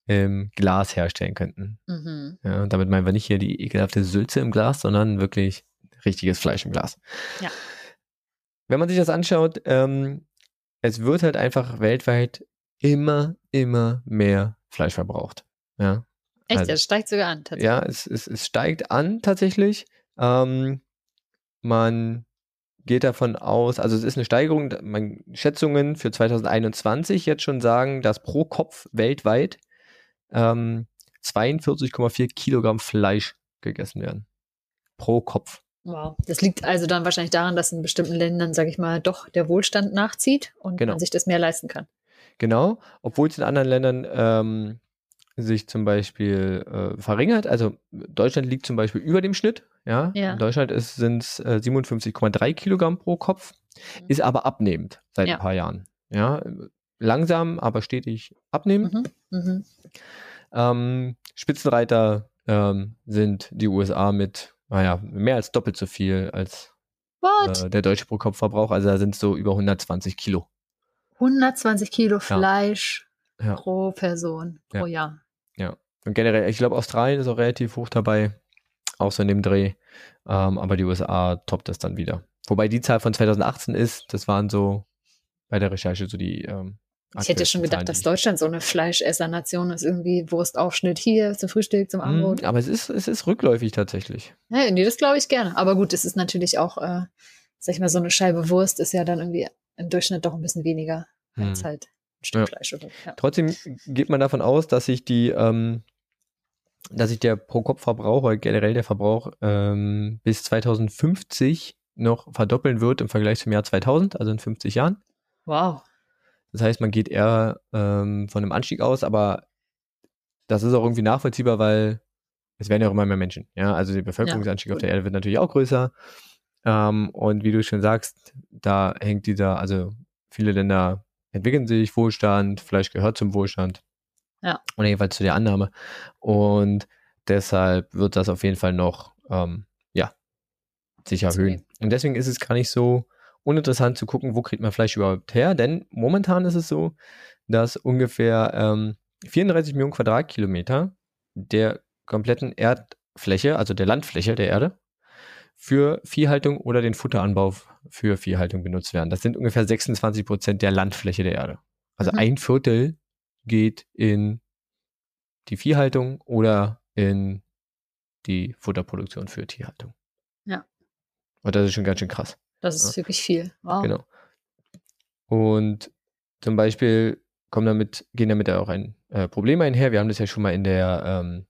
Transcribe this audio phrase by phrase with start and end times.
[0.07, 1.79] im Glas herstellen könnten.
[1.87, 2.39] Mhm.
[2.43, 5.65] Ja, und damit meinen wir nicht hier die ekelhafte Sülze im Glas, sondern wirklich
[6.05, 6.99] richtiges Fleisch im Glas.
[7.41, 7.51] Ja.
[8.69, 10.27] Wenn man sich das anschaut, ähm,
[10.83, 12.45] es wird halt einfach weltweit
[12.81, 15.45] immer, immer mehr Fleisch verbraucht.
[15.79, 16.05] Ja,
[16.49, 17.45] Echt, Also- das steigt sogar an.
[17.45, 17.65] Tatsächlich.
[17.65, 19.87] ja es, es, es steigt an tatsächlich.
[20.19, 20.81] Ähm,
[21.63, 22.25] man
[22.85, 28.03] geht davon aus, also es ist eine Steigerung, man, Schätzungen für 2021 jetzt schon sagen,
[28.03, 29.59] dass pro Kopf weltweit
[30.33, 30.87] ähm,
[31.25, 34.27] 42,4 Kilogramm Fleisch gegessen werden.
[34.97, 35.63] Pro Kopf.
[35.85, 36.17] Wow.
[36.27, 39.49] Das liegt also dann wahrscheinlich daran, dass in bestimmten Ländern, sage ich mal, doch der
[39.49, 40.93] Wohlstand nachzieht und Genau.
[40.93, 41.87] man sich das mehr leisten kann.
[42.39, 44.81] Genau, obwohl es in anderen Ländern ähm,
[45.37, 46.65] sich zum Beispiel
[46.97, 47.47] äh, verringert.
[47.47, 49.65] Also Deutschland liegt zum Beispiel über dem Schnitt.
[49.85, 50.33] Ja, Ja.
[50.35, 53.53] in Deutschland sind es äh, 57,3 Kilogramm pro Kopf,
[54.01, 54.05] Mhm.
[54.09, 55.35] ist aber abnehmend seit Ja.
[55.35, 55.85] ein paar Jahren.
[56.11, 56.43] Ja,
[56.99, 58.93] langsam, aber stetig abnehmend.
[58.95, 59.05] Mhm.
[59.31, 59.65] Mhm.
[60.53, 66.75] Ähm, Spitzenreiter ähm, sind die USA mit, naja, mehr als doppelt so viel als
[67.47, 68.71] äh, der deutsche Pro-Kopf-Verbrauch.
[68.71, 70.47] Also da sind es so über 120 Kilo.
[71.15, 73.12] 120 Kilo Fleisch Ja.
[73.57, 75.21] Pro Person pro Jahr.
[76.05, 78.33] Und generell, ich glaube, Australien ist auch relativ hoch dabei,
[78.99, 79.75] auch so in dem Dreh.
[80.27, 82.25] Ähm, aber die USA toppt das dann wieder.
[82.49, 84.85] Wobei die Zahl von 2018 ist, das waren so
[85.49, 86.43] bei der Recherche so die.
[86.43, 86.79] Ähm,
[87.21, 89.85] Ich hätte schon gedacht, Zahlen, dass Deutschland so eine Fleischessernation ist.
[89.85, 92.43] Irgendwie Wurstaufschnitt hier zum Frühstück, zum ich- Abendbrot.
[92.43, 94.35] Mhm, aber es ist, es ist rückläufig tatsächlich.
[94.49, 95.57] Ja, nee, das glaube ich gerne.
[95.57, 97.03] Aber gut, es ist natürlich auch, äh,
[97.61, 99.47] sag ich mal, so eine Scheibe Wurst ist ja dann irgendwie
[99.77, 101.07] im Durchschnitt doch ein bisschen weniger
[101.37, 101.65] als Hm.
[101.65, 101.87] halt
[102.25, 102.47] Stück Ja.
[102.47, 102.73] Fleisch.
[102.75, 103.13] Oder, ja.
[103.17, 103.55] Trotzdem
[103.87, 105.83] geht man davon aus, dass sich die, ähm,
[106.91, 113.09] dass sich der Pro-Kopf-Verbrauch oder generell der Verbrauch ähm, bis 2050 noch verdoppeln wird im
[113.09, 115.03] Vergleich zum Jahr 2000, also in 50 Jahren.
[115.45, 115.83] Wow.
[116.53, 119.45] Das heißt, man geht eher ähm, von einem Anstieg aus, aber
[120.49, 122.01] das ist auch irgendwie nachvollziehbar, weil
[122.59, 123.49] es werden ja auch immer mehr Menschen.
[123.55, 125.93] Ja, also der Bevölkerungsanstieg auf der Erde wird natürlich auch größer.
[126.65, 129.93] Ähm, und wie du schon sagst, da hängt dieser, also
[130.31, 133.83] viele Länder entwickeln sich, Wohlstand, Fleisch gehört zum Wohlstand.
[134.43, 134.61] Ja.
[134.77, 135.71] Oder jedenfalls zu der Annahme.
[136.19, 136.89] Und
[137.29, 140.13] deshalb wird das auf jeden Fall noch, ähm, ja,
[141.07, 141.65] sich erhöhen.
[141.81, 143.07] Und deswegen ist es gar nicht so
[143.45, 146.95] uninteressant zu gucken, wo kriegt man Fleisch überhaupt her, denn momentan ist es so,
[147.49, 148.97] dass ungefähr ähm,
[149.27, 150.95] 34 Millionen Quadratkilometer
[151.35, 154.79] der kompletten Erdfläche, also der Landfläche der Erde,
[155.57, 157.55] für Viehhaltung oder den Futteranbau
[157.91, 159.11] für Viehhaltung benutzt werden.
[159.11, 161.59] Das sind ungefähr 26 Prozent der Landfläche der Erde.
[161.97, 162.19] Also Mhm.
[162.19, 162.97] ein Viertel
[163.45, 164.41] geht in
[165.49, 167.43] die Viehhaltung oder in
[168.27, 169.95] die Futterproduktion für Tierhaltung.
[170.45, 170.65] Ja.
[171.43, 172.39] Und das ist schon ganz schön krass.
[172.61, 173.53] Das ist wirklich viel.
[173.63, 173.83] Wow.
[173.83, 174.05] Genau.
[175.27, 175.91] Und
[176.41, 177.21] zum Beispiel
[177.51, 179.93] kommen damit, gehen damit auch ein äh, Problem einher.
[179.93, 181.47] Wir haben das ja schon mal in der, ähm,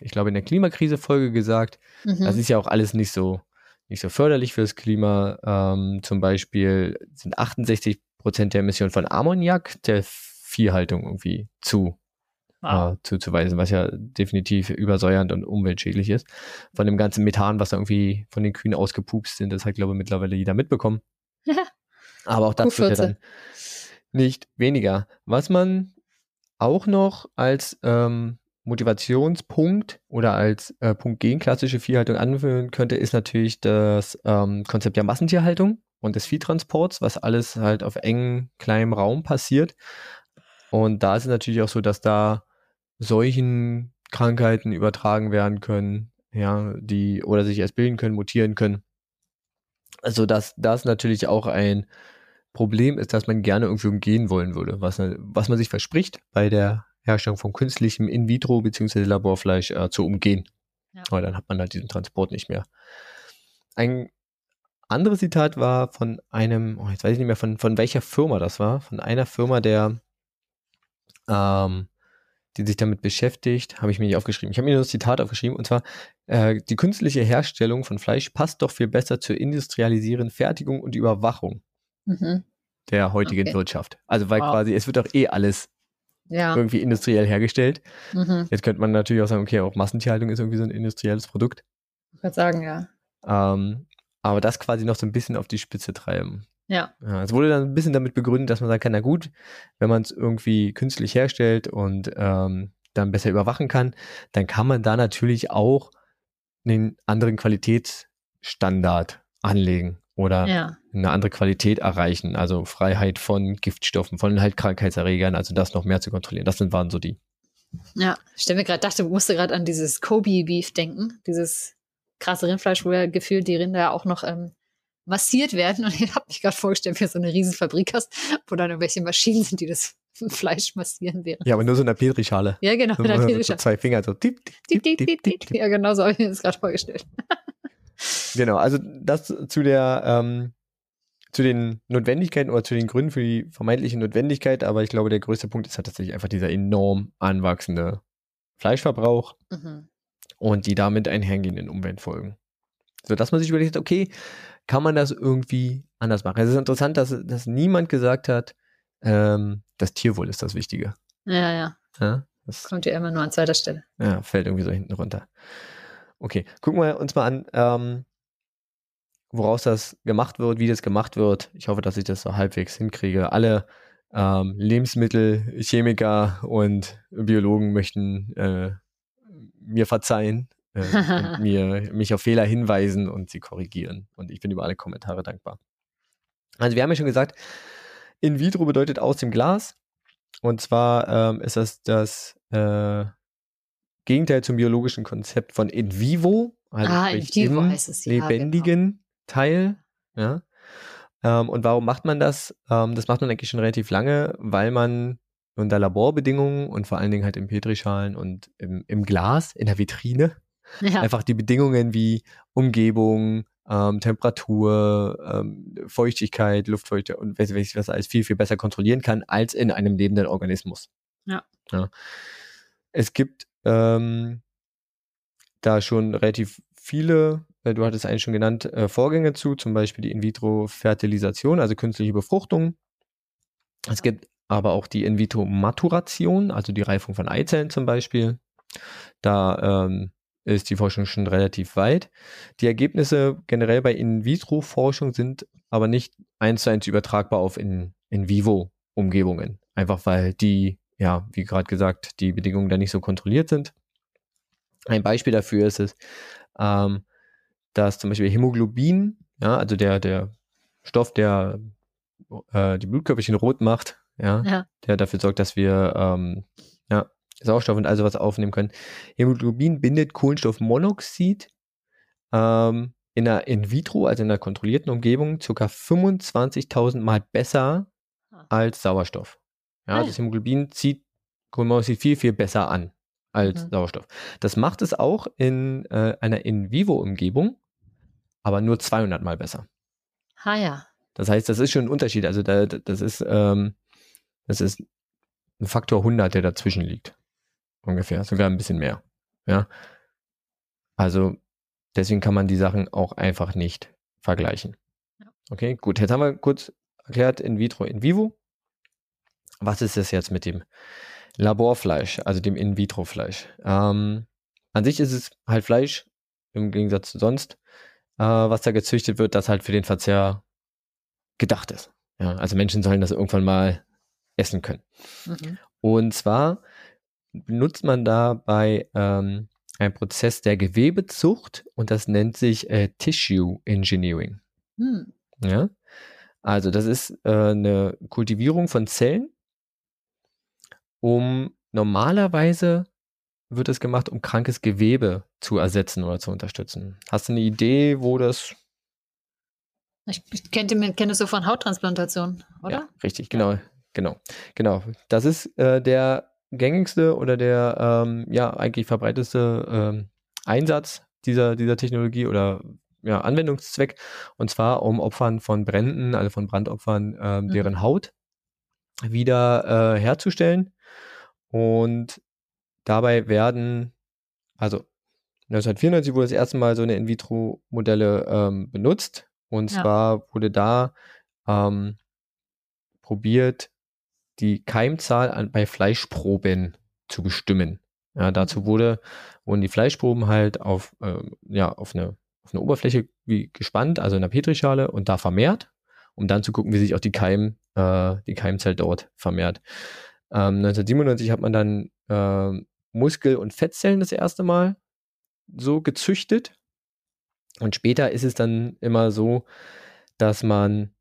[0.00, 1.78] ich glaube, in der Klimakrise-Folge gesagt.
[2.04, 2.20] Mhm.
[2.20, 3.40] Das ist ja auch alles nicht so,
[3.88, 5.38] nicht so förderlich fürs Klima.
[5.44, 11.98] Ähm, zum Beispiel sind 68 Prozent der Emissionen von Ammoniak der Viehhaltung irgendwie zu
[12.60, 12.94] wow.
[12.94, 16.26] äh, zuzuweisen, was ja definitiv übersäuernd und umweltschädlich ist.
[16.74, 19.92] Von dem ganzen Methan, was da irgendwie von den Kühen ausgepupst sind, das hat, glaube
[19.92, 21.00] ich, mittlerweile jeder mitbekommen.
[22.24, 23.16] Aber auch das wird ja dann
[24.12, 25.06] nicht weniger.
[25.26, 25.94] Was man
[26.58, 33.12] auch noch als ähm, Motivationspunkt oder als äh, Punkt gegen klassische Viehhaltung anführen könnte, ist
[33.12, 38.92] natürlich das ähm, Konzept der Massentierhaltung und des Viehtransports, was alles halt auf engem, kleinem
[38.92, 39.76] Raum passiert.
[40.70, 42.44] Und da ist es natürlich auch so, dass da
[42.98, 48.82] Seuchen, Krankheiten übertragen werden können, ja, die oder sich erst bilden können, mutieren können.
[50.02, 51.86] Also dass das natürlich auch ein
[52.52, 56.48] Problem ist, dass man gerne irgendwie umgehen wollen würde, was, was man sich verspricht, bei
[56.48, 59.04] der Herstellung von künstlichem In-vitro bzw.
[59.04, 60.48] Laborfleisch äh, zu umgehen.
[60.92, 61.02] Ja.
[61.10, 62.64] Aber dann hat man halt diesen Transport nicht mehr.
[63.74, 64.08] Ein
[64.88, 68.38] anderes Zitat war von einem, oh, jetzt weiß ich nicht mehr, von, von welcher Firma
[68.38, 70.00] das war, von einer Firma, der
[71.28, 71.88] ähm,
[72.56, 74.50] die sich damit beschäftigt, habe ich mir nicht aufgeschrieben.
[74.50, 75.82] Ich habe mir nur das Zitat aufgeschrieben und zwar,
[76.26, 81.62] äh, die künstliche Herstellung von Fleisch passt doch viel besser zur industrialisierenden Fertigung und Überwachung
[82.06, 82.44] Mhm.
[82.90, 83.54] der heutigen Okay.
[83.54, 83.98] Wirtschaft.
[84.06, 84.52] Also weil Wow.
[84.52, 85.68] quasi, es wird doch eh alles
[86.28, 86.56] Ja.
[86.56, 87.82] irgendwie industriell hergestellt.
[88.12, 88.46] Mhm.
[88.50, 91.64] Jetzt könnte man natürlich auch sagen, okay, auch Massentierhaltung ist irgendwie so ein industrielles Produkt.
[92.12, 92.88] Ich würde sagen, ja.
[93.26, 93.86] Ähm,
[94.22, 96.46] aber das quasi noch so ein bisschen auf die Spitze treiben.
[96.68, 96.94] Ja.
[97.00, 99.30] Ja, es wurde dann ein bisschen damit begründet, dass man sagen kann, na gut,
[99.78, 103.94] wenn man es irgendwie künstlich herstellt und ähm, dann besser überwachen kann,
[104.32, 105.92] dann kann man da natürlich auch
[106.64, 110.76] einen anderen Qualitätsstandard anlegen oder Ja.
[110.92, 116.00] eine andere Qualität erreichen, also Freiheit von Giftstoffen, von halt Krankheitserregern, also das noch mehr
[116.00, 116.44] zu kontrollieren.
[116.46, 117.18] Das sind, waren so die.
[117.94, 118.16] Ja.
[118.34, 121.20] Ich stelle mir gerade, dachte, musste gerade an dieses Kobe-Beef denken.
[121.26, 121.74] Dieses
[122.18, 124.52] krasse Rindfleisch, wo ja gefühlt die Rinder ja auch noch ähm,
[125.04, 125.84] massiert werden.
[125.84, 128.12] Und ich habe mich gerade vorgestellt, wie du so eine riesen Fabrik hast,
[128.46, 129.94] wo dann irgendwelche Maschinen sind, die das
[130.28, 131.46] Fleisch massieren während.
[131.46, 132.56] Ja, aber nur so in der Petrischale.
[132.62, 132.94] Ja, genau.
[132.94, 133.58] So, mit der so Petrischale.
[133.58, 135.54] zwei Finger, so tipp, Tipp, tipp, tipp, tipp.
[135.54, 137.04] Ja, genau so habe ich mir das gerade vorgestellt.
[138.34, 140.52] Genau, also das zu der, ähm,
[141.32, 145.20] zu den Notwendigkeiten oder zu den Gründen für die vermeintliche Notwendigkeit, aber ich glaube, der
[145.20, 148.00] größte Punkt ist halt tatsächlich einfach dieser enorm anwachsende
[148.58, 149.88] Fleischverbrauch Mhm.
[150.38, 152.36] und die damit einhergehenden Umweltfolgen.
[153.04, 154.08] So dass man sich überlegt, okay,
[154.66, 156.40] kann man das irgendwie anders machen?
[156.40, 158.54] Es ist interessant, dass, dass niemand gesagt hat,
[159.02, 160.94] ähm, das Tierwohl ist das Wichtige.
[161.24, 161.76] Ja, ja.
[162.00, 162.26] Ja?
[162.46, 163.84] Das Kommt ja immer nur an zweiter Stelle.
[163.98, 165.28] ja, fällt irgendwie so hinten runter.
[166.18, 168.04] Okay, gucken wir uns mal an, ähm,
[169.30, 171.50] woraus das gemacht wird, wie das gemacht wird.
[171.54, 173.32] Ich hoffe, dass ich das so halbwegs hinkriege.
[173.32, 173.66] Alle
[174.12, 178.72] ähm, Lebensmittel, Chemiker und Biologen möchten äh,
[179.60, 184.08] mir verzeihen, äh, und mir, mich auf Fehler hinweisen und sie korrigieren.
[184.14, 185.58] Und ich bin über alle Kommentare dankbar.
[186.58, 187.36] Also wir haben ja schon gesagt,
[188.20, 189.76] in vitro bedeutet aus dem Glas.
[190.42, 193.04] Und zwar ähm, ist das das äh,
[194.06, 198.12] Gegenteil zum biologischen Konzept von in vivo, also Ah, in vivo im heißt es, ja,
[198.14, 198.28] genau.
[198.28, 199.76] lebendigen Teil.
[200.16, 200.42] Ja.
[201.22, 202.54] Ähm, und warum macht man das?
[202.70, 205.18] Ähm, das macht man eigentlich schon relativ lange, weil man
[205.56, 209.78] unter Laborbedingungen und vor allen Dingen halt in Petrischalen und im, im Glas, in der
[209.78, 210.36] Vitrine,
[210.80, 211.00] Ja.
[211.00, 212.22] einfach die Bedingungen wie
[212.52, 219.00] Umgebung, ähm, Temperatur, ähm, Feuchtigkeit, Luftfeuchtigkeit und weiß ich was alles viel, viel besser kontrollieren
[219.00, 220.90] kann als in einem lebenden Organismus.
[221.24, 221.44] Ja.
[221.72, 221.88] ja.
[222.92, 224.42] Es gibt ähm,
[225.60, 230.02] da schon relativ viele, äh, du hattest eigentlich schon genannt, äh, Vorgänge zu, zum Beispiel
[230.02, 232.76] die In-vitro-Fertilisation, also künstliche Befruchtung.
[233.88, 238.38] Es gibt aber auch die In-vitro-Maturation, also die Reifung von Eizellen zum Beispiel.
[239.20, 240.12] Da ähm,
[240.44, 242.10] ist die Forschung schon relativ weit.
[242.60, 249.58] Die Ergebnisse generell bei In-vitro-Forschung sind aber nicht eins zu eins übertragbar auf In- In-vivo-Umgebungen.
[249.74, 253.72] Einfach weil die, ja, wie gerade gesagt, die Bedingungen da nicht so kontrolliert sind.
[254.86, 255.96] Ein Beispiel dafür ist es,
[256.58, 257.04] ähm,
[257.74, 260.30] dass zum Beispiel Hämoglobin, ja, also der, der
[260.84, 261.58] Stoff, der
[262.52, 264.66] äh, die Blutkörperchen rot macht, ja, Ja.
[264.86, 266.44] der dafür sorgt, dass wir ähm,
[266.90, 267.10] ja,
[267.40, 268.70] Sauerstoff und all sowas aufnehmen können.
[269.16, 271.48] Hämoglobin bindet Kohlenstoffmonoxid
[272.32, 275.68] ähm, in einer in vitro, also in einer kontrollierten Umgebung, ca.
[275.68, 277.86] 25.000 Mal besser
[278.32, 278.44] Ah.
[278.48, 279.38] als Sauerstoff.
[279.86, 280.06] Ja, Ah ja.
[280.06, 281.04] das Hämoglobin zieht
[281.50, 282.92] Kohlenmonoxid viel, viel besser an
[283.32, 283.70] als Mhm.
[283.70, 284.06] Sauerstoff.
[284.40, 287.58] Das macht es auch in äh, einer In-vivo-Umgebung,
[288.42, 289.68] aber nur 200 Mal besser.
[290.42, 290.86] Ah ja.
[291.14, 292.26] Das heißt, das ist schon ein Unterschied.
[292.26, 293.74] Also da, das ist, ähm,
[294.46, 294.80] das ist
[295.60, 297.16] ein Faktor 100, der dazwischen liegt.
[297.82, 299.02] Ungefähr, sogar ein bisschen mehr.
[299.46, 299.68] Ja.
[300.96, 301.36] Also
[301.94, 304.76] deswegen kann man die Sachen auch einfach nicht vergleichen.
[305.20, 305.26] Ja.
[305.50, 306.00] Okay, gut.
[306.00, 306.72] Jetzt haben wir kurz
[307.04, 308.36] erklärt in vitro, in vivo.
[309.60, 310.62] Was ist das jetzt mit dem
[311.36, 313.46] Laborfleisch, also dem In-vitro-Fleisch?
[313.64, 314.26] Ähm,
[314.72, 316.06] an sich ist es halt Fleisch,
[316.52, 317.58] im Gegensatz zu sonst,
[318.18, 320.42] äh, was da gezüchtet wird, das halt für den Verzehr
[321.38, 321.92] gedacht ist.
[322.18, 323.84] Ja, also Menschen sollen das irgendwann mal
[324.36, 324.82] essen können.
[325.26, 325.58] Mhm.
[325.80, 326.62] Und zwar
[327.32, 334.40] benutzt man dabei ähm, einen Prozess der Gewebezucht und das nennt sich äh, Tissue Engineering.
[334.78, 335.12] Hm.
[335.42, 335.68] Ja?
[336.42, 339.30] Also das ist äh, eine Kultivierung von Zellen,
[341.00, 342.86] um normalerweise
[343.48, 346.98] wird es gemacht, um krankes Gewebe zu ersetzen oder zu unterstützen.
[347.10, 348.54] Hast du eine Idee, wo das
[350.06, 352.72] Ich, ich kenne, kenne es so von Hauttransplantation, oder?
[352.72, 353.58] Ja, richtig, genau,
[353.92, 354.16] genau,
[354.54, 354.82] genau.
[355.08, 360.08] Das ist äh, der gängigste oder der ähm, ja eigentlich verbreitetste ähm,
[360.44, 362.62] Einsatz dieser dieser Technologie oder
[363.02, 363.96] ja, Anwendungszweck
[364.36, 367.52] und zwar um Opfern von Bränden, also von Brandopfern, ähm, Mhm.
[367.52, 368.12] deren Haut
[369.02, 370.72] wieder äh, herzustellen
[371.50, 372.20] und
[372.84, 373.92] dabei werden
[374.56, 374.84] also
[375.48, 379.28] 1994 wurde das erste Mal so eine In-vitro-Modelle ähm, benutzt.
[379.48, 379.82] Und Ja.
[379.82, 380.92] zwar wurde da
[381.46, 381.98] ähm,
[383.00, 383.70] probiert,
[384.40, 386.76] die Keimzahl an, bei Fleischproben
[387.08, 387.80] zu bestimmen.
[388.14, 389.00] Ja, dazu wurde,
[389.44, 394.16] wurden die Fleischproben halt auf, ähm, ja, auf, eine, auf eine Oberfläche wie gespannt, also
[394.16, 395.70] in einer Petrischale und da vermehrt,
[396.14, 399.60] um dann zu gucken, wie sich auch die Keim, äh, die Keimzahl dort vermehrt.
[400.32, 404.76] Ähm, 1997 hat man dann ähm, Muskel- und Fettzellen das erste Mal
[405.56, 406.54] so gezüchtet.
[407.60, 409.44] Und später ist es dann immer so,
[410.18, 410.94] dass man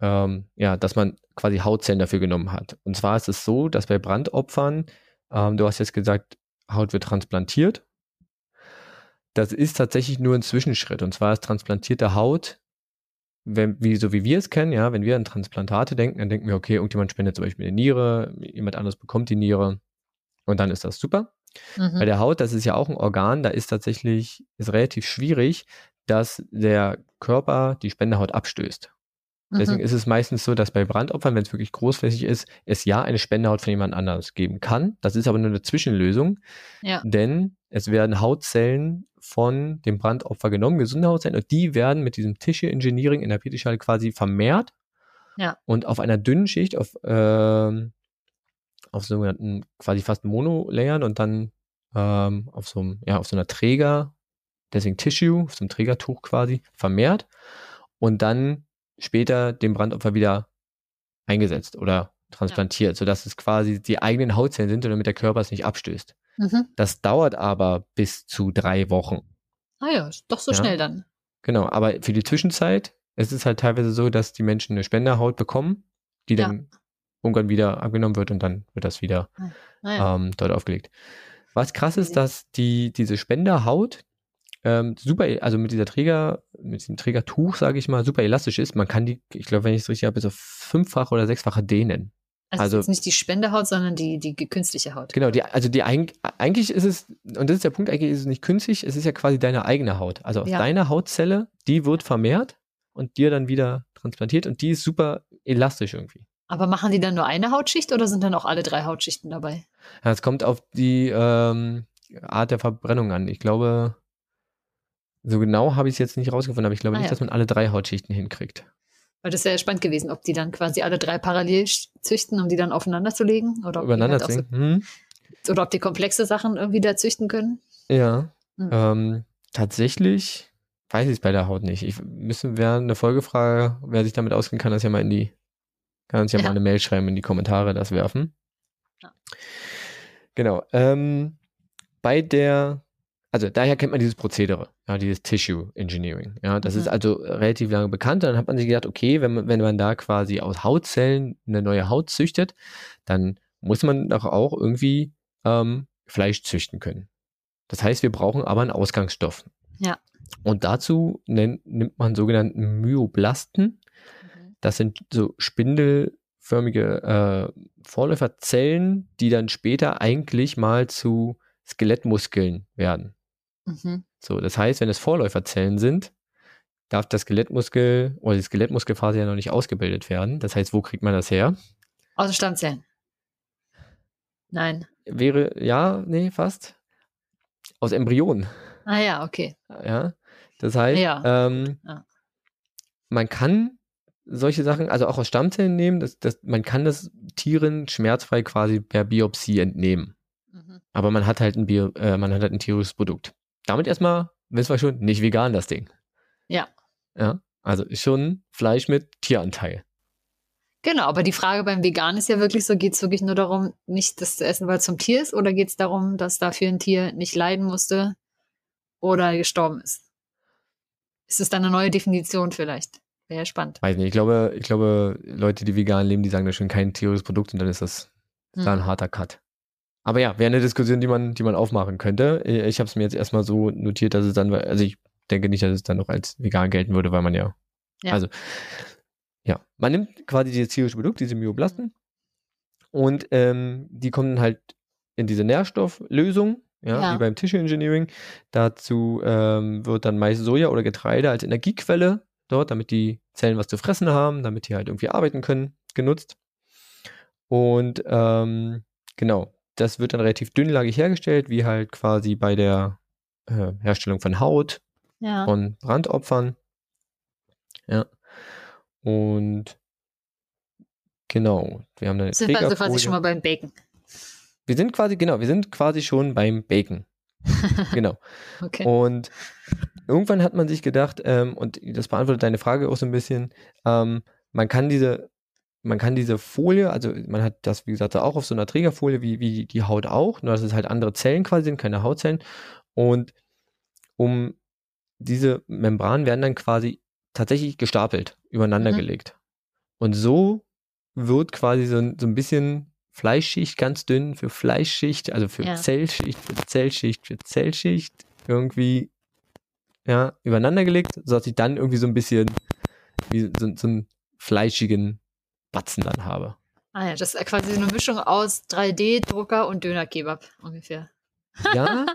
[0.00, 2.78] ähm, ja, dass man quasi Hautzellen dafür genommen hat.
[2.84, 4.86] Und zwar ist es so, dass bei Brandopfern,
[5.32, 6.36] ähm, du hast jetzt gesagt,
[6.70, 7.86] Haut wird transplantiert.
[9.34, 11.02] Das ist tatsächlich nur ein Zwischenschritt.
[11.02, 12.60] Und zwar ist transplantierte Haut,
[13.44, 16.46] wenn, wie, so wie wir es kennen, ja, wenn wir an Transplantate denken, dann denken
[16.46, 19.80] wir, okay, irgendjemand spendet zum Beispiel eine Niere, jemand anderes bekommt die Niere
[20.46, 21.32] und dann ist das super.
[21.76, 21.98] Mhm.
[21.98, 25.66] Bei der Haut, das ist ja auch ein Organ, da ist tatsächlich, ist relativ schwierig,
[26.06, 28.90] dass der Körper die Spenderhaut abstößt.
[29.50, 29.84] Deswegen Mhm.
[29.84, 33.18] ist es meistens so, dass bei Brandopfern, wenn es wirklich großflächig ist, es ja eine
[33.18, 34.96] Spenderhaut von jemand anderes geben kann.
[35.00, 36.40] Das ist aber nur eine Zwischenlösung,
[36.82, 37.02] Ja.
[37.04, 42.38] denn es werden Hautzellen von dem Brandopfer genommen, gesunde Hautzellen, und die werden mit diesem
[42.38, 44.74] Tissue Engineering in der Petrischale quasi vermehrt
[45.38, 45.56] Ja.
[45.64, 47.92] und auf einer dünnen Schicht, auf, ähm,
[48.92, 51.52] auf sogenannten quasi fast Monolayern und dann
[51.94, 54.14] ähm, auf so einem, ja, auf so einer Träger,
[54.72, 57.26] deswegen Tissue, auf so einem Trägertuch quasi vermehrt
[57.98, 58.66] und dann
[58.98, 60.48] später dem Brandopfer wieder
[61.26, 62.98] eingesetzt oder transplantiert, ja.
[62.98, 66.14] sodass es quasi die eigenen Hautzellen sind und damit der Körper es nicht abstößt.
[66.36, 66.68] Mhm.
[66.76, 69.20] Das dauert aber bis zu drei Wochen.
[69.80, 70.58] Ah ja, doch so ja.
[70.58, 71.04] schnell dann.
[71.42, 75.36] Genau, aber für die Zwischenzeit es ist halt teilweise so, dass die Menschen eine Spenderhaut
[75.36, 75.84] bekommen,
[76.28, 76.78] die dann ja.
[77.22, 79.50] irgendwann wieder abgenommen wird und dann wird das wieder ah,
[79.82, 80.14] ja.
[80.16, 80.90] ähm, dort aufgelegt.
[81.54, 84.04] Was krass ist, dass die, diese Spenderhaut
[84.64, 88.74] ähm, super, also mit dieser Träger, mit diesem Trägertuch, sage ich mal, super elastisch ist.
[88.74, 91.62] Man kann die, ich glaube, wenn ich es richtig habe, bis auf fünffach oder sechsfache
[91.62, 92.12] dehnen.
[92.60, 95.12] Also, also nicht die Spenderhaut, sondern die, die künstliche Haut.
[95.12, 98.26] Genau, die, also die eigentlich ist es, und das ist der Punkt, eigentlich ist es
[98.26, 100.24] nicht künstlich, es ist ja quasi deine eigene Haut.
[100.24, 100.58] Also aus ja.
[100.58, 102.56] deiner Hautzelle, die wird vermehrt
[102.92, 106.24] und dir dann wieder transplantiert und die ist super elastisch irgendwie.
[106.46, 109.64] Aber machen die dann nur eine Hautschicht oder sind dann auch alle drei Hautschichten dabei?
[110.04, 111.86] Ja, es kommt auf die ähm,
[112.22, 113.28] Art der Verbrennung an.
[113.28, 113.96] Ich glaube,
[115.22, 117.10] so genau habe ich es jetzt nicht rausgefunden, aber ich glaube ah, nicht, ja.
[117.10, 118.66] dass man alle drei Hautschichten hinkriegt.
[119.24, 121.64] Weil das wäre ja spannend gewesen, ob die dann quasi alle drei parallel
[122.02, 123.64] züchten, um die dann aufeinander zu legen.
[123.66, 124.82] Oder ob Übereinander halt so, hm.
[125.48, 127.58] Oder ob die komplexe Sachen irgendwie da züchten können.
[127.88, 128.34] Ja.
[128.58, 128.68] Hm.
[128.70, 130.50] Ähm, tatsächlich
[130.90, 131.84] weiß ich es bei der Haut nicht.
[131.84, 135.32] Ich müssen wäre eine Folgefrage, wer sich damit auskennen kann, das ja mal in die,
[136.06, 136.42] kann uns ja, ja.
[136.42, 138.34] mal eine Mail schreiben, in die Kommentare das werfen.
[139.02, 139.10] Ja.
[140.34, 140.64] Genau.
[140.74, 141.38] Ähm,
[142.02, 142.82] bei der
[143.34, 146.36] also daher kennt man dieses Prozedere, ja, dieses Tissue Engineering.
[146.44, 146.80] Ja, das mhm.
[146.82, 148.22] ist also relativ lange bekannt.
[148.22, 151.60] Dann hat man sich gedacht, okay, wenn man, wenn man da quasi aus Hautzellen eine
[151.60, 152.54] neue Haut züchtet,
[153.04, 155.12] dann muss man doch auch irgendwie
[155.44, 157.08] ähm, Fleisch züchten können.
[157.66, 159.44] Das heißt, wir brauchen aber einen Ausgangsstoff.
[159.78, 159.98] Ja.
[160.44, 163.64] Und dazu nennt, nimmt man sogenannten Myoblasten.
[163.64, 164.56] Mhm.
[164.60, 167.02] Das sind so spindelförmige
[167.52, 173.16] äh, Vorläuferzellen, die dann später eigentlich mal zu Skelettmuskeln werden.
[173.66, 174.04] Mhm.
[174.18, 176.12] So, das heißt, wenn es Vorläuferzellen sind,
[176.88, 180.38] darf das Skelettmuskel oder die Skelettmuskelphase ja noch nicht ausgebildet werden.
[180.38, 181.56] Das heißt, wo kriegt man das her?
[182.16, 182.84] Aus Stammzellen.
[184.50, 184.86] Nein.
[185.04, 186.78] Wäre, ja, nee, fast.
[187.80, 188.46] Aus Embryonen.
[188.84, 189.56] Ah ja, okay.
[189.68, 190.12] Ja.
[190.58, 191.22] Das heißt, ja.
[191.24, 192.04] Ähm, ja.
[193.08, 193.78] man kann
[194.26, 198.80] solche Sachen, also auch aus Stammzellen nehmen, das, das, man kann das Tieren schmerzfrei quasi
[198.80, 200.16] per Biopsie entnehmen.
[200.52, 200.80] Mhm.
[200.92, 203.34] Aber man hat halt ein Bio, äh, man hat halt ein tierisches Produkt
[203.66, 205.90] damit erstmal, wissen wir schon, nicht vegan das Ding.
[206.48, 206.68] Ja.
[207.16, 209.84] Ja, also schon Fleisch mit Tieranteil.
[210.82, 213.72] Genau, aber die Frage beim Vegan ist ja wirklich so, geht es wirklich nur darum,
[213.86, 216.68] nicht das zu essen, weil es zum Tier ist, oder geht es darum, dass dafür
[216.68, 218.16] ein Tier nicht leiden musste
[219.00, 220.02] oder gestorben ist?
[221.26, 223.00] Ist es dann eine neue Definition vielleicht?
[223.28, 223.80] Wäre spannend.
[223.80, 226.92] Weiß nicht, ich glaube, ich glaube, Leute, die vegan leben, die sagen, ist schon kein
[226.92, 228.10] tierisches Produkt und dann ist das
[228.54, 228.66] hm.
[228.66, 229.40] da ein harter Cut.
[230.04, 232.42] Aber ja, wäre eine Diskussion, die man, die man aufmachen könnte.
[232.44, 234.96] Ich habe es mir jetzt erstmal so notiert, dass es dann, also ich
[235.30, 237.54] denke nicht, dass es dann noch als vegan gelten würde, weil man ja,
[238.02, 238.12] ja.
[238.12, 238.28] also
[239.46, 241.94] ja, man nimmt quasi dieses tierische Produkt, diese Myoblasten,
[242.94, 244.60] und ähm, die kommen halt
[245.16, 247.14] in diese Nährstofflösung, ja, ja.
[247.14, 248.06] wie beim Tissue Engineering.
[248.52, 253.66] Dazu ähm, wird dann meist Soja oder Getreide als Energiequelle dort, damit die Zellen was
[253.66, 256.36] zu fressen haben, damit die halt irgendwie arbeiten können, genutzt.
[257.48, 258.84] Und ähm,
[259.16, 262.98] genau, das wird dann relativ dünnlagig hergestellt, wie halt quasi bei der
[263.46, 264.80] äh, Herstellung von Haut,
[265.20, 265.44] ja.
[265.44, 266.56] von Brandopfern.
[267.86, 268.06] Ja.
[269.02, 269.78] Und
[271.28, 273.72] genau, wir haben eine Sind wir also quasi schon mal beim Bacon.
[274.66, 277.04] Wir sind quasi, genau, wir sind quasi schon beim Bacon.
[277.92, 278.18] genau.
[278.62, 278.84] Okay.
[278.84, 279.30] Und
[280.08, 283.52] irgendwann hat man sich gedacht, ähm, und das beantwortet deine Frage auch so ein bisschen,
[283.84, 285.30] ähm, man kann diese
[285.84, 289.20] man kann diese Folie, also man hat das, wie gesagt, auch auf so einer Trägerfolie
[289.20, 292.42] wie, wie die Haut auch, nur dass es halt andere Zellen quasi sind, keine Hautzellen.
[292.94, 293.34] Und
[294.16, 294.54] um
[295.18, 297.00] diese Membranen werden dann quasi
[297.34, 298.96] tatsächlich gestapelt, übereinander mhm.
[298.96, 299.36] gelegt.
[299.98, 300.64] Und so
[301.14, 305.76] wird quasi so, so ein bisschen Fleischschicht ganz dünn für Fleischschicht, also für ja.
[305.76, 309.10] Zellschicht, für Zellschicht, für Zellschicht irgendwie
[310.06, 312.50] ja, übereinander gelegt, sodass ich dann irgendwie so ein bisschen
[313.30, 315.20] wie so, so einen fleischigen
[315.74, 316.56] Batzen dann habe.
[316.92, 321.10] Ah ja, das ist quasi eine Mischung aus 3D-Drucker und Dönerkebab ungefähr.
[321.74, 322.06] Ja.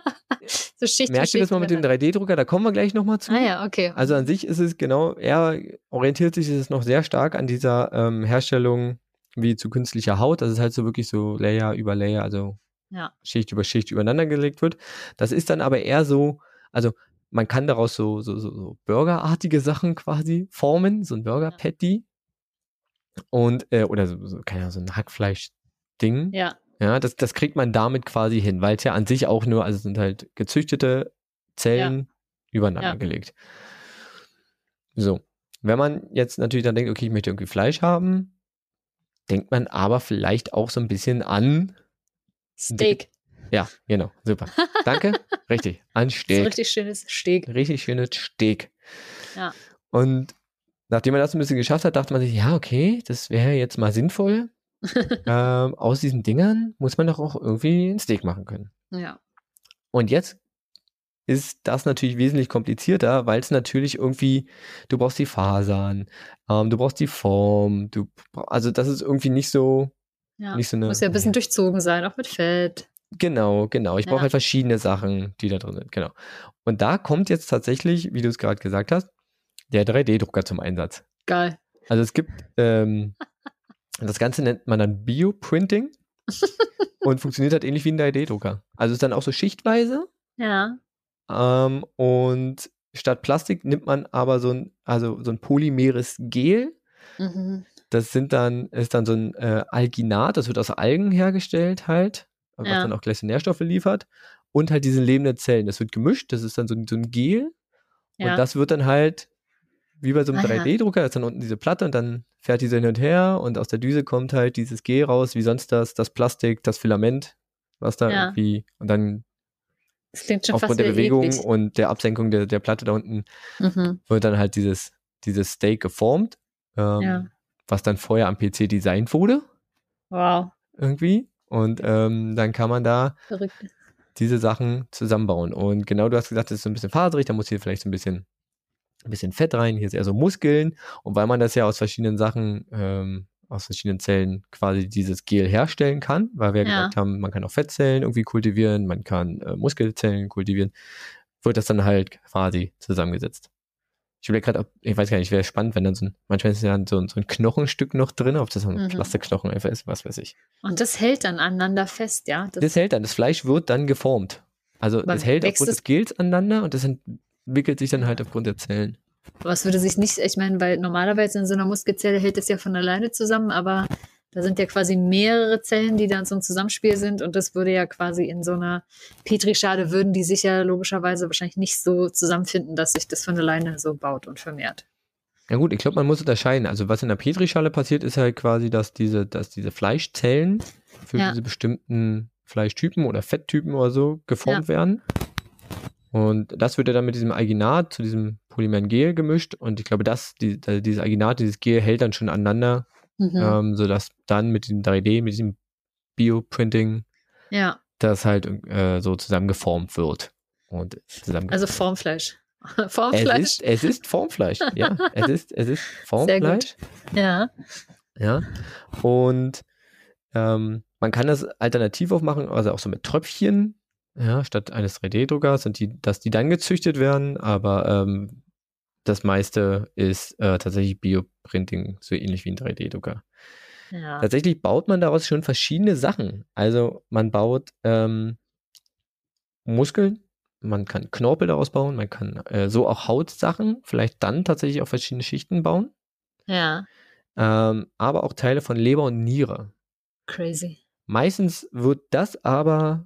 [0.77, 2.35] so Schicht Merkt ihr das mal mit dem 3D-Drucker?
[2.35, 3.31] Da kommen wir gleich nochmal zu.
[3.31, 3.91] Ah ja, okay.
[3.95, 7.91] Also an sich ist es genau, er orientiert sich es noch sehr stark an dieser
[7.93, 8.99] ähm, Herstellung
[9.35, 10.41] wie zu künstlicher Haut.
[10.41, 12.57] Das ist halt so wirklich so Layer über Layer, also
[12.89, 13.13] ja.
[13.23, 14.77] Schicht über Schicht übereinander gelegt wird.
[15.17, 16.39] Das ist dann aber eher so,
[16.71, 16.91] also
[17.31, 22.03] man kann daraus so, so, so, so burgerartige Sachen quasi formen, so ein Burger-Patty.
[23.29, 25.49] Und, äh, oder so, so, keine Ahnung, so ein Hackfleisch
[26.01, 26.31] Ding.
[26.33, 26.57] Ja.
[26.81, 29.65] Ja, das, das kriegt man damit quasi hin, weil es ja an sich auch nur,
[29.65, 31.11] also es sind halt gezüchtete
[31.57, 32.07] Zellen
[32.51, 32.95] übereinander Ja.
[32.95, 33.33] gelegt.
[34.95, 35.19] So.
[35.61, 38.39] Wenn man jetzt natürlich dann denkt, okay, ich möchte irgendwie Fleisch haben,
[39.29, 41.75] denkt man aber vielleicht auch so ein bisschen an,
[42.57, 43.09] Steak.
[43.51, 44.45] ja, genau, super.
[44.85, 46.45] Danke, richtig, an So Steak.
[46.47, 47.47] richtig schönes Steak.
[47.49, 48.71] Richtig schönes Steak.
[49.35, 49.53] Ja.
[49.91, 50.33] Und
[50.89, 53.77] nachdem man das ein bisschen geschafft hat, dachte man sich, ja, okay, das wäre jetzt
[53.77, 54.49] mal sinnvoll.
[55.25, 58.71] ähm, aus diesen Dingern muss man doch auch irgendwie ein Steak machen können.
[58.91, 59.19] Ja.
[59.91, 60.37] Und jetzt
[61.27, 64.49] ist das natürlich wesentlich komplizierter, weil es natürlich irgendwie,
[64.87, 66.07] du brauchst die Fasern,
[66.49, 69.91] ähm, du brauchst die Form, du, also das ist irgendwie nicht so,
[70.37, 70.55] ja.
[70.55, 70.87] nicht so eine.
[70.87, 72.89] Muss ja ein bisschen durchzogen sein, auch mit Fett.
[73.17, 73.97] Genau, genau.
[73.97, 74.21] Ich brauche Ja.
[74.23, 75.91] halt verschiedene Sachen, die da drin sind.
[75.91, 76.09] Genau.
[76.63, 79.09] Und da kommt jetzt tatsächlich, wie du es gerade gesagt hast,
[79.69, 81.03] der 3D-Drucker zum Einsatz.
[81.25, 81.57] Geil.
[81.87, 83.15] Also es gibt, ähm,
[83.99, 85.91] das Ganze nennt man dann Bioprinting
[87.01, 88.63] und funktioniert halt ähnlich wie ein 3D-Drucker.
[88.75, 90.77] Also ist dann auch so schichtweise Ja.
[91.29, 96.73] ähm, und statt Plastik nimmt man aber so ein, also so ein polymeres Gel.
[97.17, 97.65] Mhm.
[97.91, 102.27] Das sind dann, ist dann so ein äh, Alginat, das wird aus Algen hergestellt halt,
[102.55, 102.81] was Ja.
[102.81, 104.05] dann auch gleich so Nährstoffe liefert.
[104.51, 105.67] Und halt diese lebenden Zellen.
[105.67, 107.51] Das wird gemischt, das ist dann so, ein- so ein Gel.
[108.17, 108.31] Ja.
[108.31, 109.29] Und das wird dann halt,
[110.01, 110.63] wie bei so einem Ah, ja.
[110.63, 113.67] 3D-Drucker, ist dann unten diese Platte und dann fährt diese hin und her und aus
[113.67, 117.35] der Düse kommt halt dieses Gel raus, wie sonst das, das Plastik, das Filament,
[117.79, 118.23] was da Ja.
[118.25, 119.23] irgendwie, und dann
[120.11, 121.43] das klingt schon fast aufgrund der Bewegung eklig.
[121.45, 123.25] und der Absenkung der, der Platte da unten
[123.59, 123.99] Mhm.
[124.07, 124.91] wird dann halt dieses,
[125.25, 126.37] dieses Steak geformt,
[126.77, 127.25] ähm, Ja.
[127.67, 129.41] was dann vorher am PC designt wurde,
[130.09, 130.51] Wow.
[130.77, 131.29] irgendwie.
[131.47, 133.53] Und ähm, dann kann man da Verrückt.
[134.17, 135.53] diese Sachen zusammenbauen.
[135.53, 137.83] Und genau, du hast gesagt, das ist so ein bisschen faserig, da muss hier vielleicht
[137.83, 138.25] so ein bisschen,
[139.05, 140.75] ein bisschen Fett rein, hier ist eher so Muskeln.
[141.03, 145.47] Und weil man das ja aus verschiedenen Sachen, ähm, aus verschiedenen Zellen quasi dieses Gel
[145.47, 149.41] herstellen kann, weil wir ja gesagt haben, man kann auch Fettzellen irgendwie kultivieren, man kann
[149.41, 150.71] äh, Muskelzellen kultivieren,
[151.41, 153.49] wird das dann halt quasi zusammengesetzt.
[154.21, 156.61] Ich überlege gerade, ich weiß gar nicht, wäre spannend, wenn dann so ein, manchmal ist
[156.61, 158.87] ja so ein, so ein Knochenstück noch drin, ob das so ein Mhm.
[158.89, 160.35] Plastikknochen einfach ist, was weiß ich.
[160.61, 162.49] Und das hält dann aneinander fest, ja?
[162.51, 164.43] Das, Das hält dann, das Fleisch wird dann geformt.
[164.77, 166.85] Also es hält aufgrund es- des Gels aneinander und das
[167.45, 168.97] entwickelt sich dann halt aufgrund der Zellen.
[169.41, 172.57] was würde sich nicht, ich meine, weil normalerweise in so einer Muskelzelle hält es ja
[172.57, 173.87] von alleine zusammen, aber
[174.31, 177.71] da sind ja quasi mehrere Zellen, die dann so ein Zusammenspiel sind und das würde
[177.71, 178.83] ja quasi in so einer
[179.25, 183.79] Petrischale würden die sich ja logischerweise wahrscheinlich nicht so zusammenfinden, dass sich das von alleine
[183.79, 184.85] so baut und vermehrt.
[185.49, 186.67] Ja gut, ich glaube, man muss unterscheiden.
[186.67, 190.59] Also was in der Petrischale passiert, ist halt quasi, dass diese, dass diese Fleischzellen
[191.07, 191.29] für Ja.
[191.31, 195.01] diese bestimmten Fleischtypen oder Fetttypen oder so geformt werden.
[196.11, 199.53] Und das wird ja dann mit diesem Alginat zu diesem polymeren Gel gemischt.
[199.55, 202.87] Und ich glaube, das, die, also dieses Alginat, dieses Gel hält dann schon aneinander,
[203.19, 203.35] Mhm.
[203.35, 205.57] ähm, sodass dann mit diesem 3D, mit diesem
[206.15, 207.03] Bioprinting,
[207.49, 210.31] ja, das halt äh, so zusammen geformt wird.
[210.67, 212.39] Und zusammen also Formfleisch.
[212.77, 213.39] es Formfleisch.
[213.39, 214.95] ist, es ist Formfleisch, ja.
[215.13, 216.75] Es ist, es ist Sehr Formfleisch.
[217.13, 217.49] Ja.
[218.17, 218.41] Ja.
[219.01, 219.61] Und
[220.33, 223.78] ähm, man kann das alternativ auch machen, also auch so mit Tröpfchen,
[224.15, 228.43] ja, statt eines 3D-Druckers und die, dass die dann gezüchtet werden, aber ähm,
[229.03, 233.23] das meiste ist äh, tatsächlich Bioprinting, so ähnlich wie ein 3D-Drucker.
[233.91, 234.19] Ja.
[234.19, 236.45] Tatsächlich baut man daraus schon verschiedene Sachen.
[236.53, 238.37] Also man baut ähm,
[239.63, 240.23] Muskeln,
[240.61, 244.87] man kann Knorpel daraus bauen, man kann äh, so auch Hautsachen, vielleicht dann tatsächlich auch
[244.87, 245.93] verschiedene Schichten bauen,
[246.45, 246.85] ja.
[247.37, 249.71] ähm, aber auch Teile von Leber und Niere.
[250.27, 250.79] Crazy.
[251.05, 253.05] Meistens wird das aber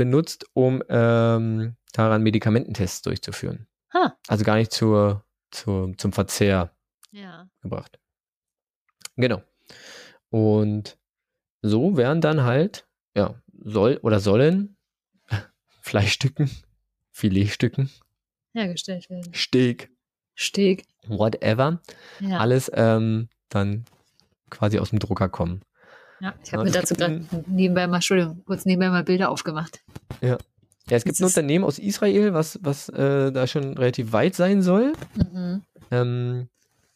[0.00, 3.66] benutzt, um ähm, daran Medikamententests durchzuführen.
[3.92, 4.16] Ha.
[4.28, 6.74] Also gar nicht zur, zur, zum Verzehr
[7.10, 7.50] Ja.
[7.60, 7.98] gebracht.
[9.16, 9.42] Genau.
[10.30, 10.96] Und
[11.60, 14.76] so werden dann halt, ja, soll oder sollen
[15.82, 16.50] Fleischstücken,
[17.12, 17.90] Filetstücken,
[18.54, 19.34] Hergestellt werden.
[19.34, 19.90] Steak,
[20.34, 20.86] Steak.
[21.08, 21.82] whatever,
[22.20, 22.38] Ja.
[22.38, 23.84] alles ähm, dann
[24.48, 25.60] quasi aus dem Drucker kommen.
[26.20, 26.34] Ja.
[26.42, 29.80] Ich Ja, habe mir dazu gerade nebenbei mal, Entschuldigung, kurz nebenbei mal Bilder aufgemacht.
[30.20, 30.38] Ja,
[30.88, 34.62] es gibt Das ein Unternehmen aus Israel, was, was äh, da schon relativ weit sein
[34.62, 34.92] soll.
[35.14, 35.62] Mhm.
[35.90, 36.48] Ähm,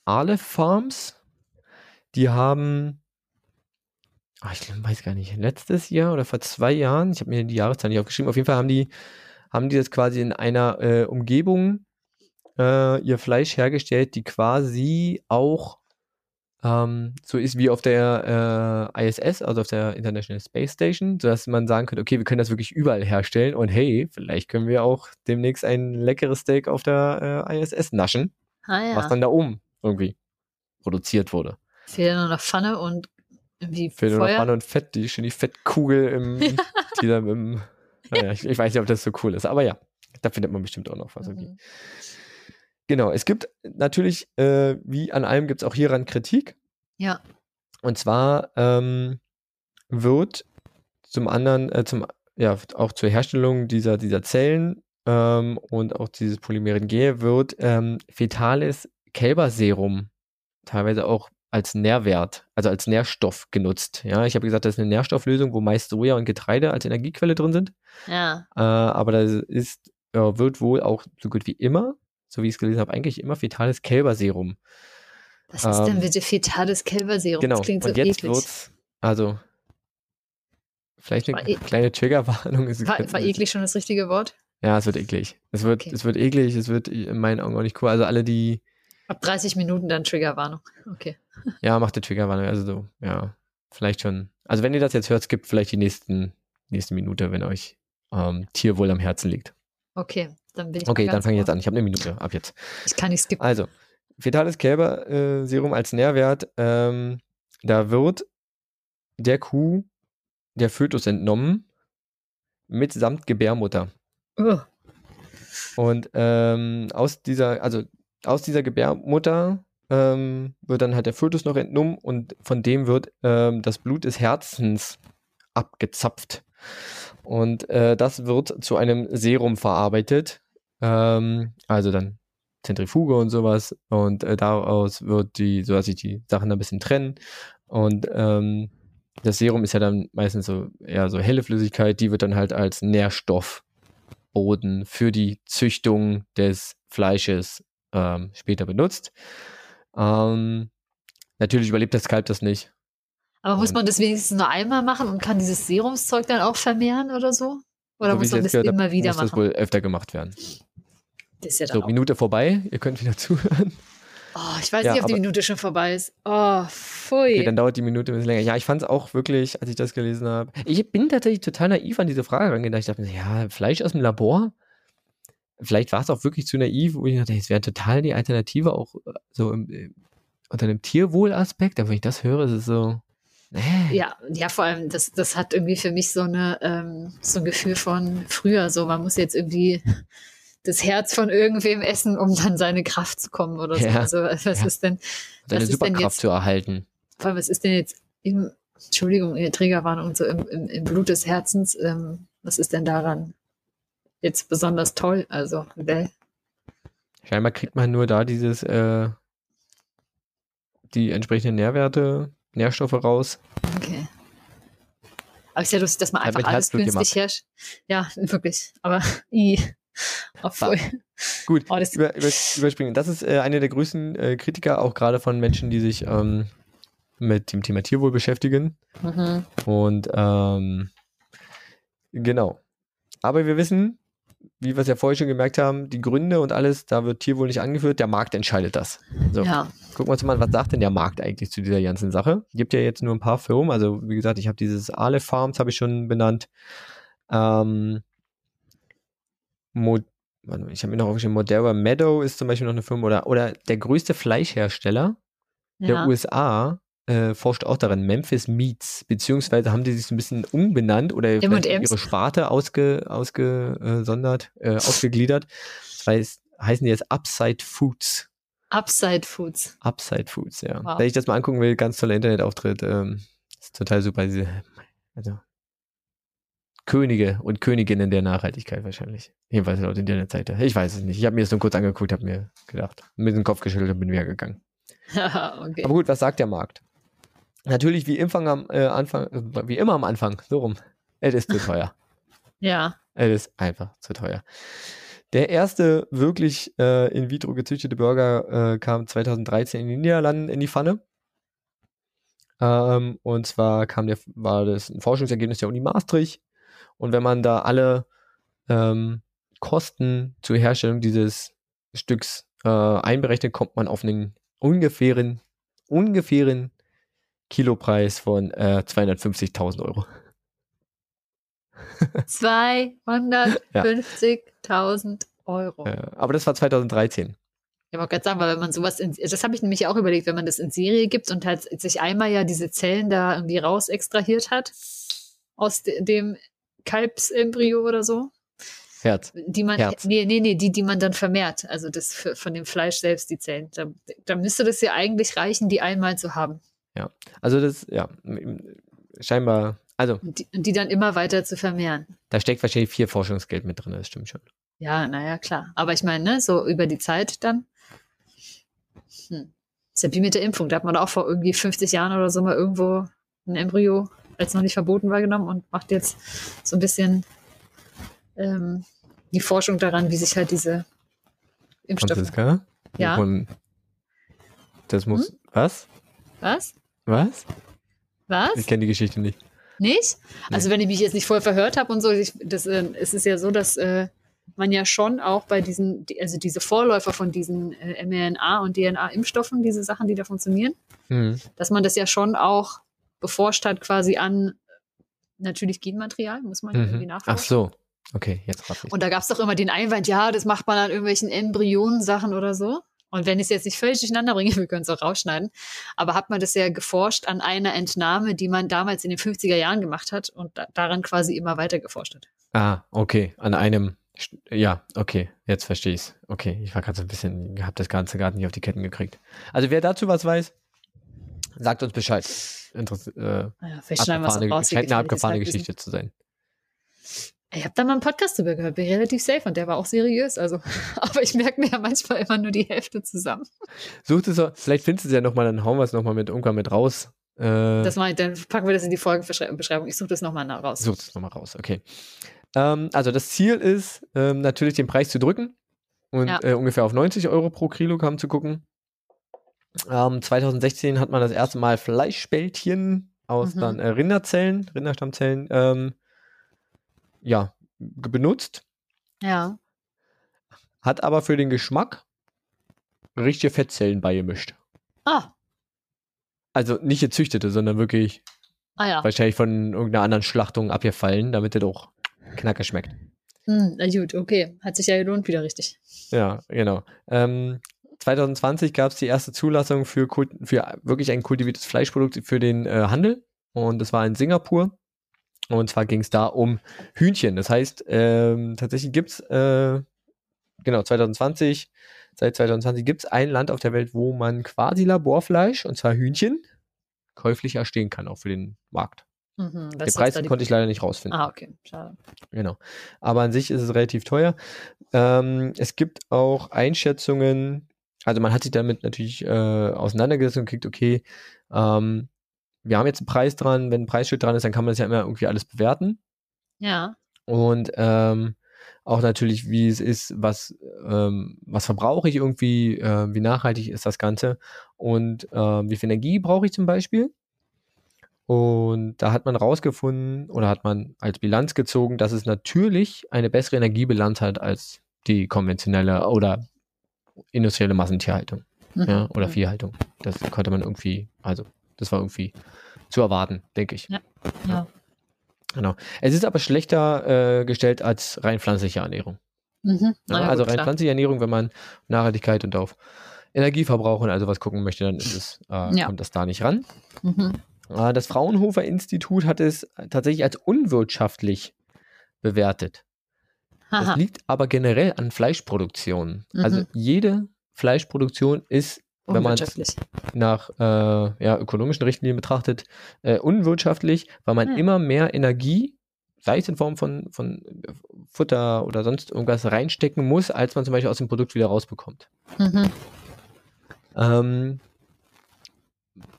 [0.05, 1.17] Aleph Farms,
[2.15, 3.01] die haben,
[4.41, 7.55] ah, ich weiß gar nicht, letztes Jahr oder vor zwei Jahren, ich habe mir die
[7.55, 8.89] Jahreszahl nicht aufgeschrieben, auf jeden Fall haben die,
[9.53, 11.85] haben die das quasi in einer äh, Umgebung
[12.59, 15.79] äh, ihr Fleisch hergestellt, die quasi auch
[16.64, 21.46] ähm, so ist wie auf der äh, ISS, also auf der International Space Station, sodass
[21.46, 24.83] man sagen könnte, okay, wir können das wirklich überall herstellen und hey, vielleicht können wir
[24.83, 28.33] auch demnächst ein leckeres Steak auf der äh, ISS naschen
[28.66, 28.96] Ah ja.
[28.96, 30.16] was dann da oben irgendwie
[30.83, 31.59] produziert wurde.
[31.87, 33.09] Fehlt nur noch Pfanne und
[33.61, 34.38] Wie Fehlt nur noch Feuer?
[34.38, 36.38] Banne und Fett, die schöne Fettkugel im,
[37.03, 37.61] die dann im,
[38.11, 39.79] naja, ich, ich weiß nicht, ob das so cool ist, aber ja,
[40.22, 41.29] da findet man bestimmt auch noch was.
[41.29, 41.50] Okay.
[41.50, 41.59] Mhm.
[42.87, 46.57] Genau, es gibt natürlich, äh, wie an allem gibt es auch hieran Kritik.
[46.99, 47.20] Ja.
[47.83, 49.20] Und zwar ähm,
[49.88, 50.44] wird
[51.03, 56.38] zum anderen, äh, zum, ja, auch zur Herstellung dieser, dieser Zellen ähm, und auch dieses
[56.38, 60.11] polymeren G wird ähm, fetales Kälberserum
[60.64, 64.03] teilweise auch als Nährwert, also als Nährstoff genutzt.
[64.05, 67.37] Ja, ich habe gesagt, das ist eine Nährstofflösung, wo meist Soja und Getreide als Energiequelle
[67.37, 67.73] drin sind.
[68.09, 68.49] Ja.
[68.57, 71.94] Äh, aber das ist, äh, wird wohl auch so gut wie immer,
[72.35, 74.57] so wie ich es gelesen habe, eigentlich immer fetales Kälberserum.
[75.49, 77.40] Was ist denn Ähm, bitte fetales Kälberserum?
[77.40, 77.57] Genau.
[77.59, 78.33] Das klingt so und jetzt eklig.
[78.33, 79.38] wird's, also
[80.99, 82.66] vielleicht eine e- kleine Triggerwarnung.
[82.68, 84.35] War, war eklig schon das richtige Wort?
[84.62, 85.38] Ja, es wird eklig.
[85.53, 85.94] Es wird, Okay.
[85.94, 87.88] es wird eklig, es wird in meinen Augen auch nicht cool.
[87.90, 88.62] Also alle, die,
[89.07, 90.61] Ab 30 Minuten dann Triggerwarnung.
[90.90, 91.16] Okay.
[91.62, 92.47] ja, macht eine Triggerwarnung.
[92.47, 93.37] Also so, ja,
[93.70, 94.31] vielleicht schon.
[94.44, 96.33] Also wenn ihr das jetzt hört, skippt vielleicht die nächsten,
[96.68, 97.77] nächste Minute, wenn euch
[98.12, 99.55] ähm, Tierwohl am Herzen liegt.
[99.94, 101.59] Okay, dann bin ich Okay, dann fange ich jetzt an.
[101.59, 102.55] Ich habe eine Minute ab jetzt.
[102.87, 103.45] Ich kann nicht skippen.
[103.45, 103.67] Also,
[104.19, 107.19] fetales Kälberserum als Nährwert, ähm,
[107.62, 108.27] da wird
[109.19, 109.85] der Kuh
[110.55, 111.67] der Fötus entnommen
[112.69, 113.88] mitsamt Gebärmutter.
[114.38, 114.64] Ugh.
[115.77, 117.83] Und ähm, aus dieser, also
[118.25, 123.12] aus dieser Gebärmutter ähm, wird dann halt der Fötus noch entnommen und von dem wird
[123.23, 124.99] ähm, das Blut des Herzens
[125.53, 126.45] abgezapft.
[127.23, 130.40] Und äh, das wird zu einem Serum verarbeitet.
[130.85, 132.18] Ähm, also dann
[132.62, 133.75] Zentrifuge und sowas.
[133.88, 137.14] Und äh, daraus wird die, so dass sich die Sachen ein bisschen trennen.
[137.66, 138.70] Und ähm,
[139.23, 142.53] das Serum ist ja dann meistens so eher so helle Flüssigkeit, die wird dann halt
[142.53, 149.12] als Nährstoffboden für die Züchtung des Fleisches ähm, später benutzt.
[149.97, 150.70] Ähm,
[151.38, 152.73] natürlich überlebt das Kalb das nicht.
[153.42, 156.57] Aber muss Und- man das wenigstens nur einmal machen und kann dieses Serumszeug dann auch
[156.57, 157.61] vermehren oder so?
[157.99, 159.42] Oder so muss man das immer wieder muss das machen?
[159.42, 160.35] wohl öfter gemacht werden.
[161.40, 161.87] Das ist ja dann So.
[161.87, 163.73] Minute vorbei, ihr könnt wieder zuhören.
[164.37, 166.12] Oh, ich weiß Ja, nicht, ob die Minute schon vorbei ist.
[166.25, 167.35] Oh, pfui.
[167.35, 168.40] Okay, dann dauert die Minute ein bisschen länger.
[168.40, 170.51] Ja, ich fand es auch wirklich, als ich das gelesen habe.
[170.64, 172.81] Ich bin tatsächlich total naiv an diese Frage rangedacht.
[172.81, 174.53] Ich dachte mir, ja, Fleisch aus dem Labor?
[175.61, 178.73] Vielleicht war es auch wirklich zu naiv, wo ich dachte, es wäre total die Alternative,
[178.73, 179.90] auch äh, so im, äh,
[180.49, 181.79] unter einem Tierwohlaspekt.
[181.79, 183.01] Aber wenn ich das höre, ist es so.
[183.51, 183.61] Nee.
[183.92, 187.44] Ja, ja, vor allem, das, das hat irgendwie für mich so eine, ähm, so ein
[187.44, 189.81] Gefühl von früher, so man muss jetzt irgendwie
[190.64, 193.87] das Herz von irgendwem essen, um dann seine Kraft zu kommen oder so.
[193.87, 194.53] Ja, Also was ja.
[194.66, 194.98] ist denn,
[195.46, 196.87] Seine ist denn Superkraft jetzt- zu erhalten.
[197.18, 198.50] vor allem, was ist denn jetzt im,
[198.85, 202.85] Entschuldigung, ihr Trägerwarnung und so im, im, im Blut des Herzens, ähm, was ist denn
[202.85, 203.35] daran
[204.20, 205.27] jetzt besonders toll?
[205.29, 206.09] Also, bäh.
[207.24, 209.09] Scheinbar kriegt man nur da dieses, äh,
[210.94, 213.38] die entsprechenden Nährwerte, Nährstoffe raus.
[213.77, 214.07] okay.
[215.55, 217.44] Aber ist ja lustig, dass man einfach alles Herzblut günstig herrscht.
[217.87, 218.72] Ja, wirklich.
[218.83, 219.59] Aber, i.
[220.43, 220.79] Obwohl.
[221.47, 222.95] Gut, Oh, das, über, über, überspringen.
[222.95, 226.47] Das ist äh, einer der größten äh, Kritiker, auch gerade von Menschen, die sich ähm,
[227.19, 228.77] mit dem Thema Tierwohl beschäftigen.
[229.03, 229.45] mhm.
[229.65, 230.91] Und ähm,
[232.13, 232.61] genau.
[233.23, 233.99] Aber wir wissen,
[234.61, 237.47] wie wir es ja vorher schon gemerkt haben, die Gründe und alles, da wird Tierwohl
[237.47, 239.01] nicht angeführt, der Markt entscheidet das.
[239.33, 241.81] So, Ja, gucken wir uns mal an, was sagt denn der Markt eigentlich zu dieser
[241.81, 242.45] ganzen Sache?
[242.53, 245.59] Gibt ja jetzt nur ein paar Firmen, also wie gesagt, ich habe dieses Ale Farms,
[245.59, 246.49] habe ich schon benannt.
[247.31, 248.03] Ähm,
[249.75, 249.99] Mo
[250.71, 253.53] ich habe mir noch aufgeschrieben, Modera Meadow ist zum Beispiel noch eine Firma oder, oder
[253.67, 255.17] der größte Fleischhersteller
[255.79, 256.07] der ja.
[256.07, 261.13] USA äh, forscht auch daran, Memphis Meats, beziehungsweise haben die sich so ein bisschen umbenannt
[261.13, 265.47] oder ihre Sparte ausge, ausgesondert, äh, ausgegliedert.
[265.99, 268.31] Das heißt, heißen die jetzt Upside Foods.
[268.71, 269.77] Upside Foods.
[269.81, 270.83] Upside Foods, ja.
[270.83, 270.99] Wow.
[270.99, 272.83] Wenn ich das mal angucken will, ganz toller Internetauftritt.
[272.83, 273.21] Ähm,
[273.61, 274.25] ist total super.
[274.25, 274.47] Diese,
[275.15, 275.38] also
[276.87, 279.33] Könige und Königinnen der Nachhaltigkeit wahrscheinlich.
[279.49, 280.57] Jedenfalls laut Internetseite.
[280.61, 281.19] Ich weiß es nicht.
[281.19, 284.01] Ich habe mir das nur kurz angeguckt, habe mir gedacht, mit dem Kopf geschüttelt und
[284.01, 284.61] bin wieder gegangen.
[285.13, 285.85] okay.
[285.85, 286.83] Aber gut, was sagt der Markt?
[287.65, 290.75] Natürlich wie, am, äh, Anfang, äh, wie immer am Anfang, so rum.
[291.21, 291.95] Es ist zu teuer.
[292.61, 292.95] Ja.
[293.13, 294.43] Es ist einfach zu teuer.
[295.35, 300.61] Der erste wirklich äh, in vitro gezüchtete Burger äh, kam 2013 in den Niederlanden in
[300.61, 301.01] die Pfanne.
[302.61, 306.41] Ähm, und zwar kam der, war das ein Forschungsergebnis der Uni Maastricht.
[306.99, 308.07] Und wenn man da alle
[308.69, 309.23] ähm,
[309.61, 311.53] Kosten zur Herstellung dieses
[311.95, 315.40] Stücks äh, einberechnet, kommt man auf einen ungefähren,
[315.88, 316.71] ungefähren
[317.51, 320.07] Kilopreis von äh, 250.000 Euro.
[322.27, 325.87] 250.000 Euro.
[325.87, 327.37] Äh, aber das war 2013.
[327.90, 330.27] Ich wollte gerade sagen, weil wenn man sowas, in, das habe ich nämlich auch überlegt,
[330.27, 333.59] wenn man das in Serie gibt und halt sich einmal ja diese Zellen da irgendwie
[333.59, 334.73] raus extrahiert hat
[335.57, 336.37] aus de, dem
[336.85, 338.31] Kalbsembryo oder so.
[339.03, 339.33] Herz.
[339.35, 340.05] Die man, Herz.
[340.05, 341.69] nee, nee, nee, die, die man dann vermehrt.
[341.69, 343.71] Also das für, von dem Fleisch selbst, die Zellen.
[343.75, 343.87] Da,
[344.25, 346.61] da müsste das ja eigentlich reichen, die einmal zu haben.
[347.41, 348.09] Also das, ja,
[349.21, 352.07] scheinbar, also Und die, die dann immer weiter zu vermehren.
[352.31, 354.41] da steckt wahrscheinlich viel Forschungsgeld mit drin, das stimmt schon.
[354.79, 355.73] Ja, naja, klar.
[355.75, 357.67] Aber ich meine, ne, so über die Zeit dann.
[359.29, 359.53] Hm.
[359.95, 360.69] Ist ja wie mit der Impfung.
[360.69, 363.07] Da hat man auch vor irgendwie 50 Jahren oder so mal irgendwo
[363.47, 364.09] ein Embryo,
[364.39, 366.17] als noch nicht verboten war, genommen und macht jetzt
[366.63, 367.25] so ein bisschen
[368.37, 368.85] ähm,
[369.33, 370.85] die Forschung daran, wie sich halt diese
[371.87, 372.17] Impfstoffe.
[372.17, 372.61] Franziska?
[372.99, 373.17] Ja.
[373.17, 373.47] Und
[374.89, 375.39] das muss, Hm?
[375.53, 375.87] was?
[376.41, 376.75] Was?
[377.07, 377.45] Was?
[378.29, 378.51] Was?
[378.57, 379.39] Ich kenne die Geschichte nicht.
[379.79, 380.17] Nicht?
[380.51, 383.13] Also wenn ich mich jetzt nicht voll verhört habe und so, ich, das, äh, es
[383.13, 384.09] ist ja so, dass äh,
[384.57, 388.77] man ja schon auch bei diesen, die- also diese Vorläufer von diesen äh, mRNA und
[388.77, 390.75] DNA-Impfstoffen, diese Sachen, die da funktionieren,
[391.09, 391.41] Mhm.
[391.57, 392.81] dass man das ja schon auch
[393.25, 394.52] beforscht hat quasi an
[395.38, 397.08] natürlich Genmaterial, muss man ja irgendwie Mhm.
[397.08, 397.38] nachforschen.
[397.40, 397.70] Ach so.
[398.12, 398.92] Okay, jetzt raff ich.
[398.92, 402.35] Und da gab es doch immer den Einwand, ja, das macht man an irgendwelchen Embryonensachen
[402.35, 402.81] oder so.
[403.10, 405.50] Und wenn ich es jetzt nicht völlig durcheinander bringe, wir können es auch rausschneiden,
[405.96, 409.56] aber hat man das ja geforscht an einer Entnahme, die man damals in den 50er
[409.56, 412.27] Jahren gemacht hat und da, daran quasi immer weiter geforscht hat.
[412.52, 413.35] Ah, okay.
[413.38, 413.96] An einem.
[414.50, 415.31] Ja, okay.
[415.46, 416.14] Jetzt verstehe ich's.
[416.29, 418.83] Okay, ich war gerade so ein bisschen, hab das Ganze gerade nicht auf die Ketten
[418.83, 419.18] gekriegt.
[419.52, 420.52] Also wer dazu was weiß,
[421.56, 422.25] sagt uns Bescheid.
[422.75, 424.68] Interess äh, Naja, vielleicht schneiden wir es raus.
[424.70, 425.52] scheint eine abgefahrene das.
[425.52, 426.12] Geschichte zu sein.
[427.52, 429.87] Ich habe da mal einen Podcast drüber gehört, bin relativ safe und der war auch
[429.87, 430.38] seriös.
[430.38, 430.58] Also,
[431.00, 433.44] aber ich merke mir ja manchmal immer nur die Hälfte zusammen.
[434.02, 436.56] Sucht es, vielleicht findest du es ja nochmal, dann hauen wir es nochmal mit irgendwann
[436.56, 437.10] mit raus.
[437.37, 437.42] Äh,
[437.85, 439.87] Das mache ich, dann packen wir das in die Folgenbeschreibung.
[439.87, 440.81] Ich suche das nochmal raus.
[440.81, 441.81] Sucht es nochmal raus, okay.
[442.56, 445.56] Ähm, also das Ziel ist ähm, natürlich den Preis zu drücken
[446.10, 446.40] und Ja.
[446.42, 448.64] äh, ungefähr auf 90 Euro pro Kilogramm zu gucken.
[449.90, 453.60] Ähm, 2016 hat man das erste Mal Fleischbällchen aus Mhm.
[453.60, 455.94] dann äh, Rinderzellen, Rinderstammzellen, ähm,
[457.20, 458.66] ja, benutzt,
[459.22, 459.58] Ja.
[460.83, 462.04] hat aber für den Geschmack
[463.16, 464.54] richtige Fettzellen beigemischt.
[465.04, 465.33] Ah,
[466.52, 468.22] Also nicht gezüchtete, sondern wirklich
[468.77, 469.04] ah ja.
[469.04, 471.90] wahrscheinlich von irgendeiner anderen Schlachtung abgefallen, damit er doch
[472.37, 472.90] knacker schmeckt.
[473.46, 474.56] Hm, na gut, okay.
[474.62, 475.79] Hat sich ja gelohnt wieder richtig.
[476.10, 476.83] Ja, genau.
[477.08, 477.60] Ähm,
[478.05, 480.07] 2020 gab es die erste Zulassung für,
[480.42, 483.25] für wirklich ein kultiviertes Fleischprodukt für den äh, Handel.
[483.52, 484.77] Und das war in Singapur.
[485.48, 486.61] Und zwar ging es da um
[486.94, 487.37] Hühnchen.
[487.37, 489.83] Das heißt, ähm, tatsächlich gibt es, äh,
[490.63, 491.71] genau, 2020,
[492.15, 495.94] seit 2020 gibt es ein Land auf der Welt, wo man quasi Laborfleisch, und zwar
[495.94, 496.42] Hühnchen,
[497.15, 499.07] käuflich erstehen kann, auch für den Markt.
[499.37, 501.19] Mhm, Den Preis konnte ich leider nicht rausfinden.
[501.19, 501.57] Ah, okay.
[501.65, 501.96] Schade.
[502.31, 502.57] Genau.
[503.00, 504.37] Aber an sich ist es relativ teuer.
[504.92, 507.69] Ähm, es gibt auch Einschätzungen,
[508.05, 511.02] also man hat sich damit natürlich äh, auseinandergesetzt und kriegt, okay,
[511.50, 512.09] ähm,
[512.63, 514.79] wir haben jetzt einen Preis dran, wenn ein Preisschild dran ist, dann kann man das
[514.79, 515.98] ja immer irgendwie alles bewerten.
[516.59, 516.96] Ja.
[517.27, 518.37] Und ähm,
[518.85, 520.55] auch natürlich, wie es ist, was,
[520.87, 524.38] ähm, was verbrauche ich irgendwie, äh, wie nachhaltig ist das Ganze
[524.77, 527.13] und ähm, wie viel Energie brauche ich zum Beispiel.
[528.27, 533.29] Und da hat man rausgefunden oder hat man als Bilanz gezogen, dass es natürlich eine
[533.29, 536.46] bessere Energiebilanz hat als die konventionelle oder
[537.33, 538.44] industrielle Massentierhaltung
[538.75, 538.85] Mhm.
[538.88, 539.73] ja, oder Viehhaltung.
[540.02, 541.44] Das konnte man irgendwie, also
[541.77, 542.33] das war irgendwie
[542.90, 543.88] zu erwarten, denke ich.
[543.88, 544.67] Ja.
[545.54, 545.77] Genau.
[546.00, 549.19] Es ist aber schlechter äh, gestellt als rein pflanzliche Ernährung.
[549.62, 549.94] Mhm.
[550.08, 550.67] Ja, ja, also gut, rein klar.
[550.67, 551.50] pflanzliche Ernährung, wenn man
[551.87, 552.77] Nachhaltigkeit und auf
[553.33, 555.87] Energieverbrauch und also was gucken möchte, dann ist es, äh, Ja.
[555.87, 556.65] kommt das da nicht ran.
[557.02, 557.33] Mhm.
[557.69, 561.54] Äh, das Fraunhofer Institut hat es tatsächlich als unwirtschaftlich
[562.23, 562.84] bewertet.
[563.81, 566.25] Das liegt aber generell an Fleischproduktion.
[566.33, 566.44] Mhm.
[566.44, 569.77] Also jede Fleischproduktion ist, wenn man es
[570.14, 570.62] nach äh,
[571.25, 572.64] ja, ökonomischen Richtlinien betrachtet,
[573.02, 574.56] äh, unwirtschaftlich, weil man Hm.
[574.56, 575.77] immer mehr Energie,
[576.20, 577.42] sei es in Form von, von
[578.10, 582.08] Futter oder sonst irgendwas, reinstecken muss, als man zum Beispiel aus dem Produkt wieder rausbekommt.
[582.38, 582.70] Mhm.
[583.96, 584.60] Ähm,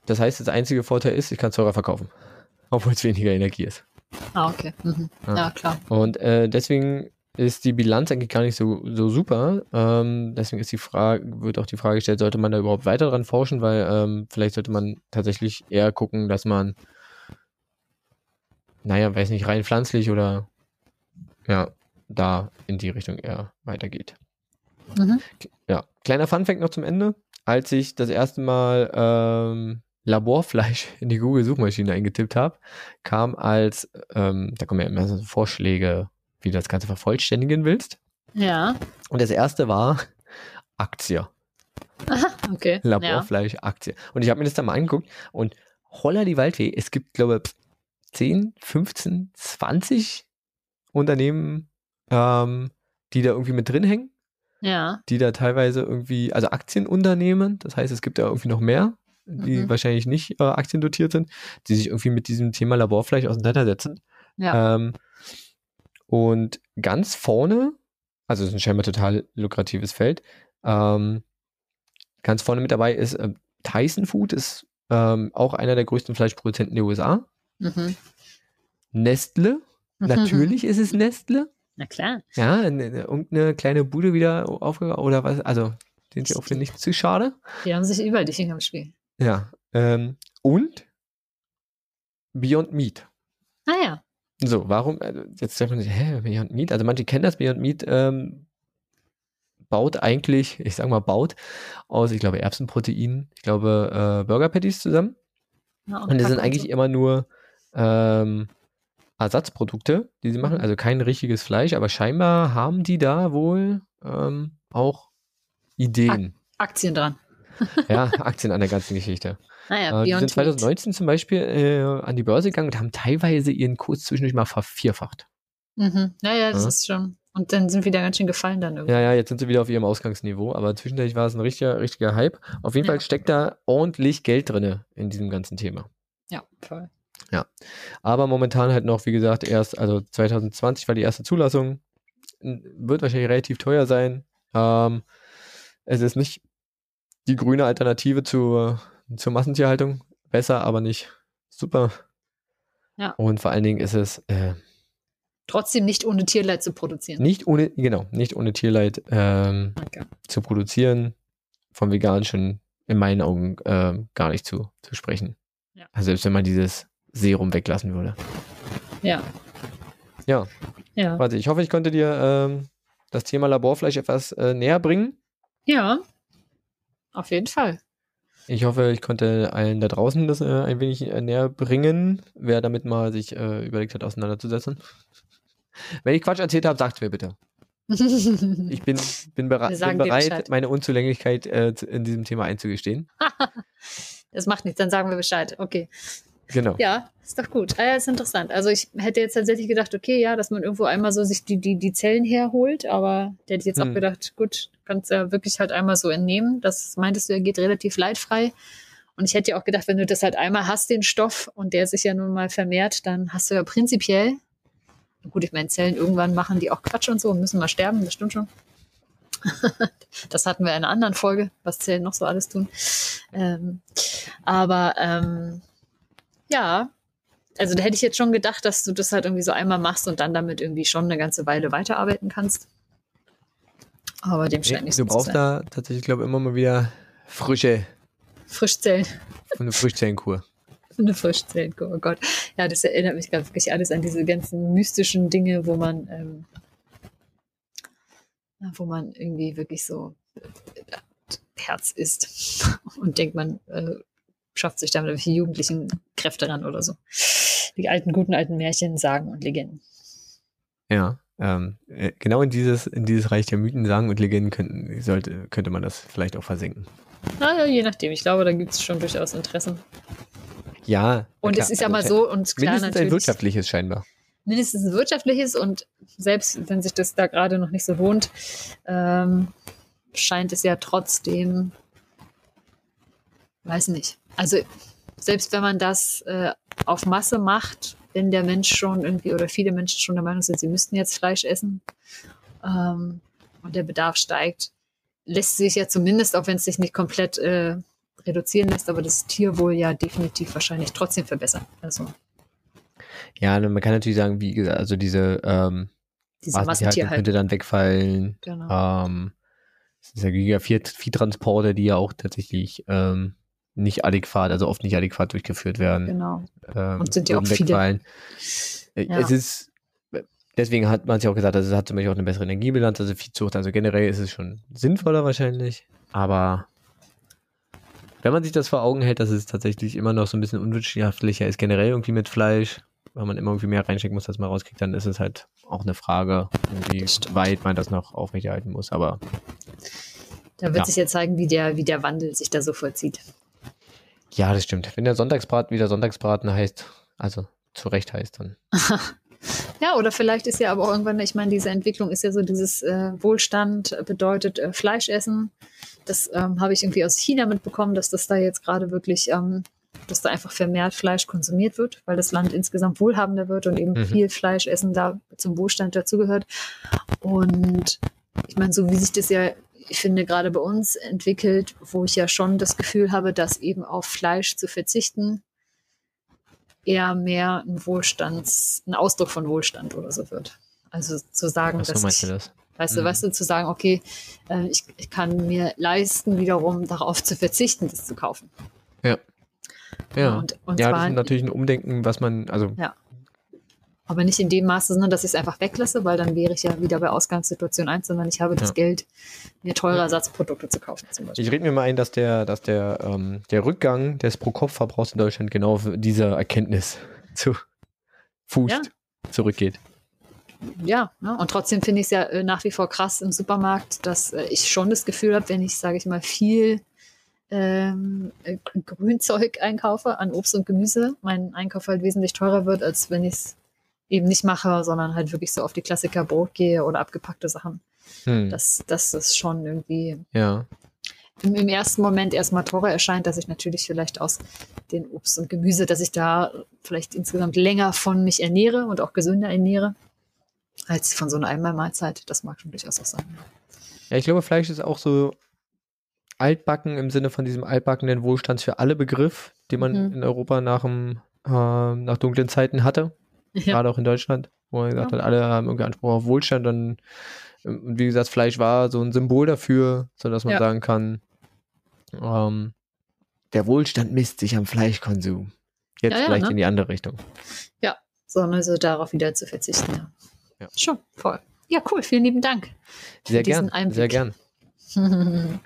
[0.06, 2.10] das heißt, das einzige Vorteil ist, ich kann es teurer verkaufen,
[2.70, 3.84] obwohl es weniger Energie ist.
[4.34, 4.74] Ah, okay.
[4.84, 5.10] Mhm.
[5.26, 5.36] Ja.
[5.36, 5.80] Ja, klar.
[5.90, 9.64] Und äh, deswegen ist die Bilanz eigentlich gar nicht so, so super.
[9.74, 13.10] Ähm, deswegen ist die Frage, wird auch die Frage gestellt, sollte man da überhaupt weiter
[13.10, 16.76] dran forschen, weil ähm, vielleicht sollte man tatsächlich eher gucken, dass man,
[18.84, 20.48] naja, weiß nicht, rein pflanzlich oder
[21.48, 21.72] ja,
[22.08, 24.16] da in die Richtung eher weitergeht.
[24.98, 25.20] Mhm.
[25.68, 27.16] Ja, kleiner Funfact noch zum Ende.
[27.46, 32.58] Als ich das erste Mal ähm, Laborfleisch in die Google-Suchmaschine eingetippt habe,
[33.04, 36.10] kam als, ähm, da kommen ja immer so Vorschläge,
[36.46, 37.98] wie du das Ganze vervollständigen willst.
[38.34, 38.76] Ja.
[39.10, 40.00] Und das erste war
[40.78, 41.28] Aktie.
[42.52, 42.80] okay.
[42.84, 43.96] Laborfleisch-Aktie.
[44.14, 45.56] Und ich habe mir das dann mal angeguckt und
[45.92, 47.52] holla die Waldweh, es gibt, glaube ich,
[48.14, 50.26] 10, 15, 20
[50.92, 51.70] Unternehmen,
[52.12, 52.72] ähm,
[53.14, 54.12] die da irgendwie mit drin hängen.
[54.62, 55.00] Ja.
[55.10, 58.94] Die da teilweise irgendwie, also Aktienunternehmen, das heißt, es gibt ja irgendwie noch mehr,
[59.26, 59.70] die Mhm.
[59.70, 61.30] wahrscheinlich nicht äh, aktiendotiert sind,
[61.68, 64.00] die sich irgendwie mit diesem Thema Laborfleisch auseinandersetzen.
[64.38, 64.76] Ja.
[64.76, 64.94] Ähm,
[66.08, 67.74] und ganz vorne,
[68.28, 70.22] also es ist ein scheinbar total lukratives Feld,
[70.64, 71.24] ähm,
[72.24, 73.34] ganz vorne mit dabei ist äh,
[73.64, 77.28] Tyson Food, ist ähm, auch einer der größten Fleischproduzenten der USA.
[77.60, 77.96] Mhm.
[78.92, 79.62] Nestle,
[80.00, 81.52] natürlich ist es Nestle.
[81.76, 82.22] Na klar.
[82.36, 85.74] Ja, eine, eine, irgendeine kleine Bude wieder aufgebaut oder was, also
[86.14, 87.36] sind sie auch für nichts zu schade.
[87.66, 88.94] Die haben sich überall die Finger im Spiel.
[89.18, 90.86] Ja, ähm, und
[92.34, 93.08] Beyond Meat.
[93.66, 94.05] Ah ja.
[94.48, 96.72] So, warum, also jetzt sagt man sich, hä, Beyond Meat?
[96.72, 98.46] Also manche kennen das, Beyond Meat ähm,
[99.70, 101.36] baut eigentlich, ich sag mal baut,
[101.88, 105.16] aus, ich glaube, Erbsenprotein, ich glaube, äh, Burger Patties zusammen.
[105.88, 106.70] Ja, Und das sind eigentlich so.
[106.70, 107.28] immer nur
[107.74, 108.48] ähm,
[109.18, 110.62] Ersatzprodukte, die sie machen, Mhm.
[110.62, 115.10] also kein richtiges Fleisch, aber scheinbar haben die da wohl ähm, auch
[115.78, 117.18] Ideen, Aktien dran.
[117.88, 119.38] ja, Aktien an der ganzen Geschichte.
[119.70, 120.32] Naja, Äh, die sind Beyond Meat.
[120.32, 124.46] 2019 zum Beispiel äh, an die Börse gegangen und haben teilweise ihren Kurs zwischendurch mal
[124.46, 125.28] vervierfacht.
[125.76, 126.14] Mhm.
[126.22, 126.68] Naja, das Ja.
[126.70, 127.18] ist schon.
[127.34, 128.94] Und dann sind wieder ganz schön gefallen dann irgendwie.
[128.94, 131.82] Ja, ja, jetzt sind sie wieder auf ihrem Ausgangsniveau, aber zwischendurch war es ein richtiger,
[131.82, 132.40] richtiger Hype.
[132.64, 132.94] Auf jeden Ja.
[132.94, 135.90] Fall steckt da ordentlich Geld drinne in diesem ganzen Thema.
[136.30, 136.90] Ja, voll.
[138.04, 141.80] Aber momentan halt noch, wie gesagt, erst, also 2020 war die erste Zulassung.
[142.40, 144.24] Wird wahrscheinlich relativ teuer sein.
[144.54, 145.04] Ähm,
[145.86, 146.42] es ist nicht
[147.28, 148.80] die grüne Alternative zur,
[149.18, 150.04] zur Massentierhaltung.
[150.30, 151.10] Besser, aber nicht
[151.50, 151.92] super.
[152.98, 153.12] Ja.
[153.12, 154.54] Und vor allen Dingen ist es äh,
[155.48, 157.22] Trotzdem nicht ohne Tierleid zu produzieren.
[157.22, 159.76] nicht ohne, genau, nicht ohne Tierleid ähm,
[160.28, 161.14] zu produzieren.
[161.72, 165.36] Vom Vegan schon in meinen Augen ähm, gar nicht zu, zu sprechen.
[165.74, 165.86] Ja.
[165.92, 168.16] Also selbst wenn man dieses Serum weglassen würde.
[169.02, 169.22] Ja.
[170.26, 170.48] Ja.
[170.96, 171.20] Ja.
[171.20, 172.70] Warte, ich hoffe, ich konnte dir ähm,
[173.12, 175.18] das Thema Laborfleisch etwas äh, näher bringen.
[175.66, 176.00] Ja.
[177.12, 177.80] Auf jeden Fall.
[178.48, 182.62] Ich hoffe, ich konnte allen da draußen das äh, ein wenig äh, näher bringen, wer
[182.62, 184.80] damit mal sich äh, überlegt hat, auseinanderzusetzen.
[186.04, 187.36] Wenn ich Quatsch erzählt habe, sagt mir bitte.
[187.88, 188.98] Ich bin,
[189.36, 193.10] bin, sagen bin bereit, meine Unzulänglichkeit äh, in diesem Thema einzugestehen.
[194.32, 195.56] das macht nichts, dann sagen wir Bescheid.
[195.60, 195.88] Okay.
[196.48, 196.76] Genau.
[196.78, 197.80] Ja, ist doch gut.
[197.80, 198.52] Ah, ja, ist interessant.
[198.52, 201.58] Also ich hätte jetzt tatsächlich gedacht, okay, ja, dass man irgendwo einmal so sich die,
[201.58, 203.90] die, die Zellen herholt, aber der hätte ich jetzt Hm.
[203.90, 206.62] auch gedacht, gut, kannst ja wirklich halt einmal so entnehmen.
[206.62, 208.54] Das meintest du, er geht relativ leidfrei.
[209.18, 211.74] Und ich hätte ja auch gedacht, wenn du das halt einmal hast, den Stoff, und
[211.74, 214.34] der sich ja nun mal vermehrt, dann hast du ja prinzipiell,
[215.32, 218.04] gut, ich meine, Zellen irgendwann machen die auch Quatsch und so und müssen mal sterben,
[218.04, 218.48] das stimmt schon.
[220.30, 222.68] das hatten wir in einer anderen Folge, was Zellen noch so alles tun.
[223.34, 223.82] Ähm,
[224.44, 225.62] aber ähm,
[226.50, 226.90] ja,
[227.58, 230.08] also da hätte ich jetzt schon gedacht, dass du das halt irgendwie so einmal machst
[230.08, 232.68] und dann damit irgendwie schon eine ganze Weile weiterarbeiten kannst.
[234.22, 235.36] Aber dem scheint Nee, nicht du so zu brauchst sein.
[235.36, 236.92] da tatsächlich, glaube ich, immer mal wieder
[237.28, 237.86] frische,
[238.48, 239.06] Frischzellen.
[239.60, 240.44] eine Frischzellenkur.
[240.98, 242.20] Eine Frischzellenkur, oh Gott.
[242.58, 246.46] Ja, das erinnert mich gerade wirklich alles an diese ganzen mystischen Dinge, wo man, ähm,
[248.76, 250.42] wo man irgendwie wirklich so äh,
[251.58, 253.96] Herz isst und denkt, man äh,
[254.56, 255.88] schafft sich damit irgendwelche jugendlichen
[256.18, 256.94] Kräfte ran oder so.
[257.78, 259.82] Die alten, guten alten Märchen, Sagen und Legenden.
[260.90, 261.20] Ja.
[261.38, 265.48] Ähm, äh, genau in dieses, in dieses Reich der Mythen, Sagen und Legenden könnten, sollte,
[265.50, 266.86] könnte man das vielleicht auch versenken.
[267.40, 268.14] Naja, je nachdem.
[268.14, 269.80] Ich glaube, da gibt es schon durchaus Interessen.
[270.86, 271.28] Ja.
[271.42, 273.12] Und klar, es ist ja mal so und klar Mindestens ein natürlich.
[273.12, 274.06] wirtschaftliches scheinbar.
[274.46, 275.88] mindestens ein wirtschaftliches und
[276.18, 278.30] selbst wenn sich das da gerade noch nicht so lohnt,
[278.86, 279.50] ähm,
[280.14, 281.72] scheint es ja trotzdem,
[283.66, 284.18] weiß nicht.
[284.36, 284.58] Also
[285.18, 286.52] selbst wenn man das äh,
[286.86, 290.60] auf Masse macht, wenn der Mensch schon irgendwie oder viele Menschen schon der Meinung sind,
[290.60, 291.82] sie müssten jetzt Fleisch essen
[292.64, 293.22] ähm,
[293.62, 294.72] und der Bedarf steigt,
[295.26, 297.78] lässt sich ja zumindest, auch wenn es sich nicht komplett äh,
[298.26, 301.66] reduzieren lässt, aber das Tierwohl ja definitiv wahrscheinlich trotzdem verbessern.
[301.82, 302.08] Also
[303.40, 305.90] Ja, und man kann natürlich sagen, wie gesagt, also diese ähm,
[306.44, 307.16] diese Massentierhaltung Massentierhaltung.
[307.16, 308.38] könnte dann wegfallen.
[308.42, 309.06] Genau.
[309.06, 309.32] Ähm,
[310.02, 313.36] es ist ja Giga Viehtransporte, die ja auch tatsächlich ähm,
[313.76, 316.08] nicht adäquat, also oft nicht adäquat durchgeführt werden.
[316.08, 316.44] genau.
[316.74, 317.60] Ähm, Und sind ja auch viele.
[317.70, 318.02] wegfallen.
[318.96, 319.20] Äh, Ja.
[319.20, 319.70] Es ist,
[320.58, 322.44] deswegen hat man es ja auch gesagt, also es hat zum Beispiel auch eine bessere
[322.46, 326.68] Energiebilanz, also Viehzucht, also generell ist es schon sinnvoller wahrscheinlich, aber
[328.22, 330.60] wenn man sich das vor Augen hält, dass es tatsächlich immer noch so ein bisschen
[330.60, 332.80] unwirtschaftlicher ist, generell irgendwie mit Fleisch,
[333.14, 335.82] weil man immer irgendwie mehr reinstecken muss, als man rauskriegt, dann ist es halt auch
[335.84, 336.50] eine Frage,
[336.90, 339.20] wie weit man das noch aufrechterhalten muss, aber
[340.58, 340.86] Da wird Ja.
[340.86, 343.20] sich ja zeigen, wie der, wie der Wandel sich da so vollzieht.
[344.36, 344.96] Ja, das stimmt.
[344.96, 346.86] Wenn der Sonntagsbraten wieder Sonntagsbraten heißt,
[347.18, 348.56] also zu Recht heißt, dann.
[349.80, 352.42] Ja, oder vielleicht ist ja aber auch irgendwann, ich meine, diese Entwicklung ist ja so,
[352.42, 355.52] dieses äh, Wohlstand bedeutet äh, Fleisch essen.
[356.06, 359.62] Das ähm, habe ich irgendwie aus China mitbekommen, dass das da jetzt gerade wirklich, ähm,
[360.08, 363.92] dass da einfach vermehrt Fleisch konsumiert wird, weil das Land insgesamt wohlhabender wird und eben
[363.94, 364.06] Mhm.
[364.06, 366.48] viel Fleisch essen da zum Wohlstand dazugehört.
[367.20, 368.00] Und
[368.48, 369.52] ich meine, so wie sich das ja,
[369.88, 373.84] ich finde, gerade bei uns entwickelt, wo ich ja schon das Gefühl habe, dass eben
[373.84, 375.44] auf Fleisch zu verzichten
[376.84, 380.58] eher mehr ein Wohlstands, ein Ausdruck von Wohlstand oder so wird.
[380.92, 382.52] Also zu sagen, so dass meinst ich, du das?
[382.78, 383.06] weißt du, Mhm.
[383.06, 384.02] weißt du, zu sagen, okay,
[384.50, 388.50] äh, ich, ich kann mir leisten, wiederum darauf zu verzichten, das zu kaufen.
[389.04, 389.18] Ja.
[390.16, 390.38] Ja.
[390.38, 392.74] Und, und ja, das ist natürlich ein Umdenken, was man, also
[394.08, 396.64] aber nicht in dem Maße, sondern dass ich es einfach weglasse, weil dann wäre ich
[396.64, 398.74] ja wieder bei Ausgangssituation 1, sondern ich habe das Ja.
[398.74, 399.06] Geld,
[399.64, 401.44] mir teure Ersatzprodukte zu kaufen zum Beispiel.
[401.46, 405.18] ich rede mir mal ein, dass der, dass der, ähm, der Rückgang des Pro-Kopf-Verbrauchs in
[405.18, 406.98] Deutschland genau auf dieser Erkenntnis
[407.34, 407.56] zu
[408.46, 409.32] fußt, Ja.
[409.32, 409.80] zurückgeht.
[410.84, 411.38] Ja, ne?
[411.38, 414.44] und trotzdem finde ich es ja äh, nach wie vor krass im Supermarkt, dass äh,
[414.50, 416.80] ich schon das Gefühl habe, wenn ich, sage ich mal, viel
[417.52, 423.10] ähm, äh, Grünzeug einkaufe an Obst und Gemüse, mein Einkauf halt wesentlich teurer wird, als
[423.12, 423.56] wenn ich es
[424.10, 427.82] eben nicht mache, sondern halt wirklich so auf die Klassiker Brot gehe oder abgepackte Sachen.
[428.26, 428.50] Hm.
[428.50, 430.66] Dass das ist schon irgendwie ja.
[431.42, 434.40] im, im ersten Moment erstmal teurer erscheint, dass ich natürlich vielleicht aus
[434.92, 436.52] den Obst und Gemüse, dass ich da
[436.84, 439.96] vielleicht insgesamt länger von mich ernähre und auch gesünder ernähre,
[440.88, 442.30] als von so einer Einmalmahlzeit.
[442.30, 443.26] Das mag schon durchaus auch sein.
[444.10, 445.34] Ja, ich glaube, Fleisch ist auch so
[446.38, 450.14] altbacken im Sinne von diesem altbackenen Wohlstands für alle Begriff, den man Mhm.
[450.14, 453.16] in Europa nach, dem, äh, nach dunklen Zeiten hatte,
[453.56, 455.18] Ja, gerade auch in Deutschland, wo man gesagt Ja.
[455.18, 456.98] hat, alle haben irgendwie Anspruch auf Wohlstand und,
[457.64, 460.60] und wie gesagt, Fleisch war so ein Symbol dafür, sodass man Ja.
[460.60, 461.22] sagen kann,
[462.22, 462.74] ähm,
[463.54, 465.52] der Wohlstand misst sich am Fleischkonsum.
[466.02, 466.52] Jetzt Ja, ja, vielleicht ne?
[466.52, 467.14] in die andere Richtung.
[468.28, 469.94] sondern so darauf wieder zu verzichten.
[469.94, 470.12] Ja.
[470.60, 470.68] Ja.
[470.76, 471.40] Schon, voll.
[471.70, 472.04] Ja, cool.
[472.04, 472.70] Vielen lieben Dank.
[473.26, 474.10] Sehr gern, sehr Einblick.
[474.12, 474.34] gern.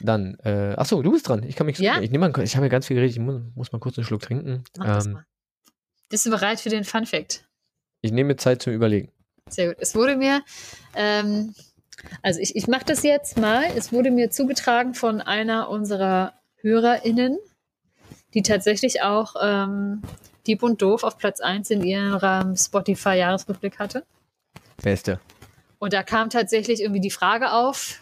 [0.00, 1.42] Dann, äh, ach so, du bist dran.
[1.44, 2.00] Ich kann mich, Ja?
[2.00, 4.04] ich nehme mal, ich habe ja ganz viel geredet, ich muss, muss mal kurz einen
[4.06, 4.64] Schluck trinken.
[4.76, 5.24] Mach das Ähm, mal.
[6.10, 7.44] Bist du bereit für den Fun Fact?
[8.02, 9.10] ich nehme mir Zeit zum Überlegen.
[9.48, 9.76] Sehr gut.
[9.78, 10.42] Es wurde mir,
[10.94, 11.54] ähm,
[12.22, 13.64] also ich, ich mache das jetzt mal.
[13.76, 17.38] Es wurde mir zugetragen von einer unserer HörerInnen,
[18.34, 20.02] die tatsächlich auch ähm,
[20.46, 24.04] Dieb und Doof auf Platz 1 in ihrem Spotify-Jahresrückblick hatte.
[24.82, 25.20] Beste.
[25.78, 28.00] Und da kam tatsächlich irgendwie die Frage auf,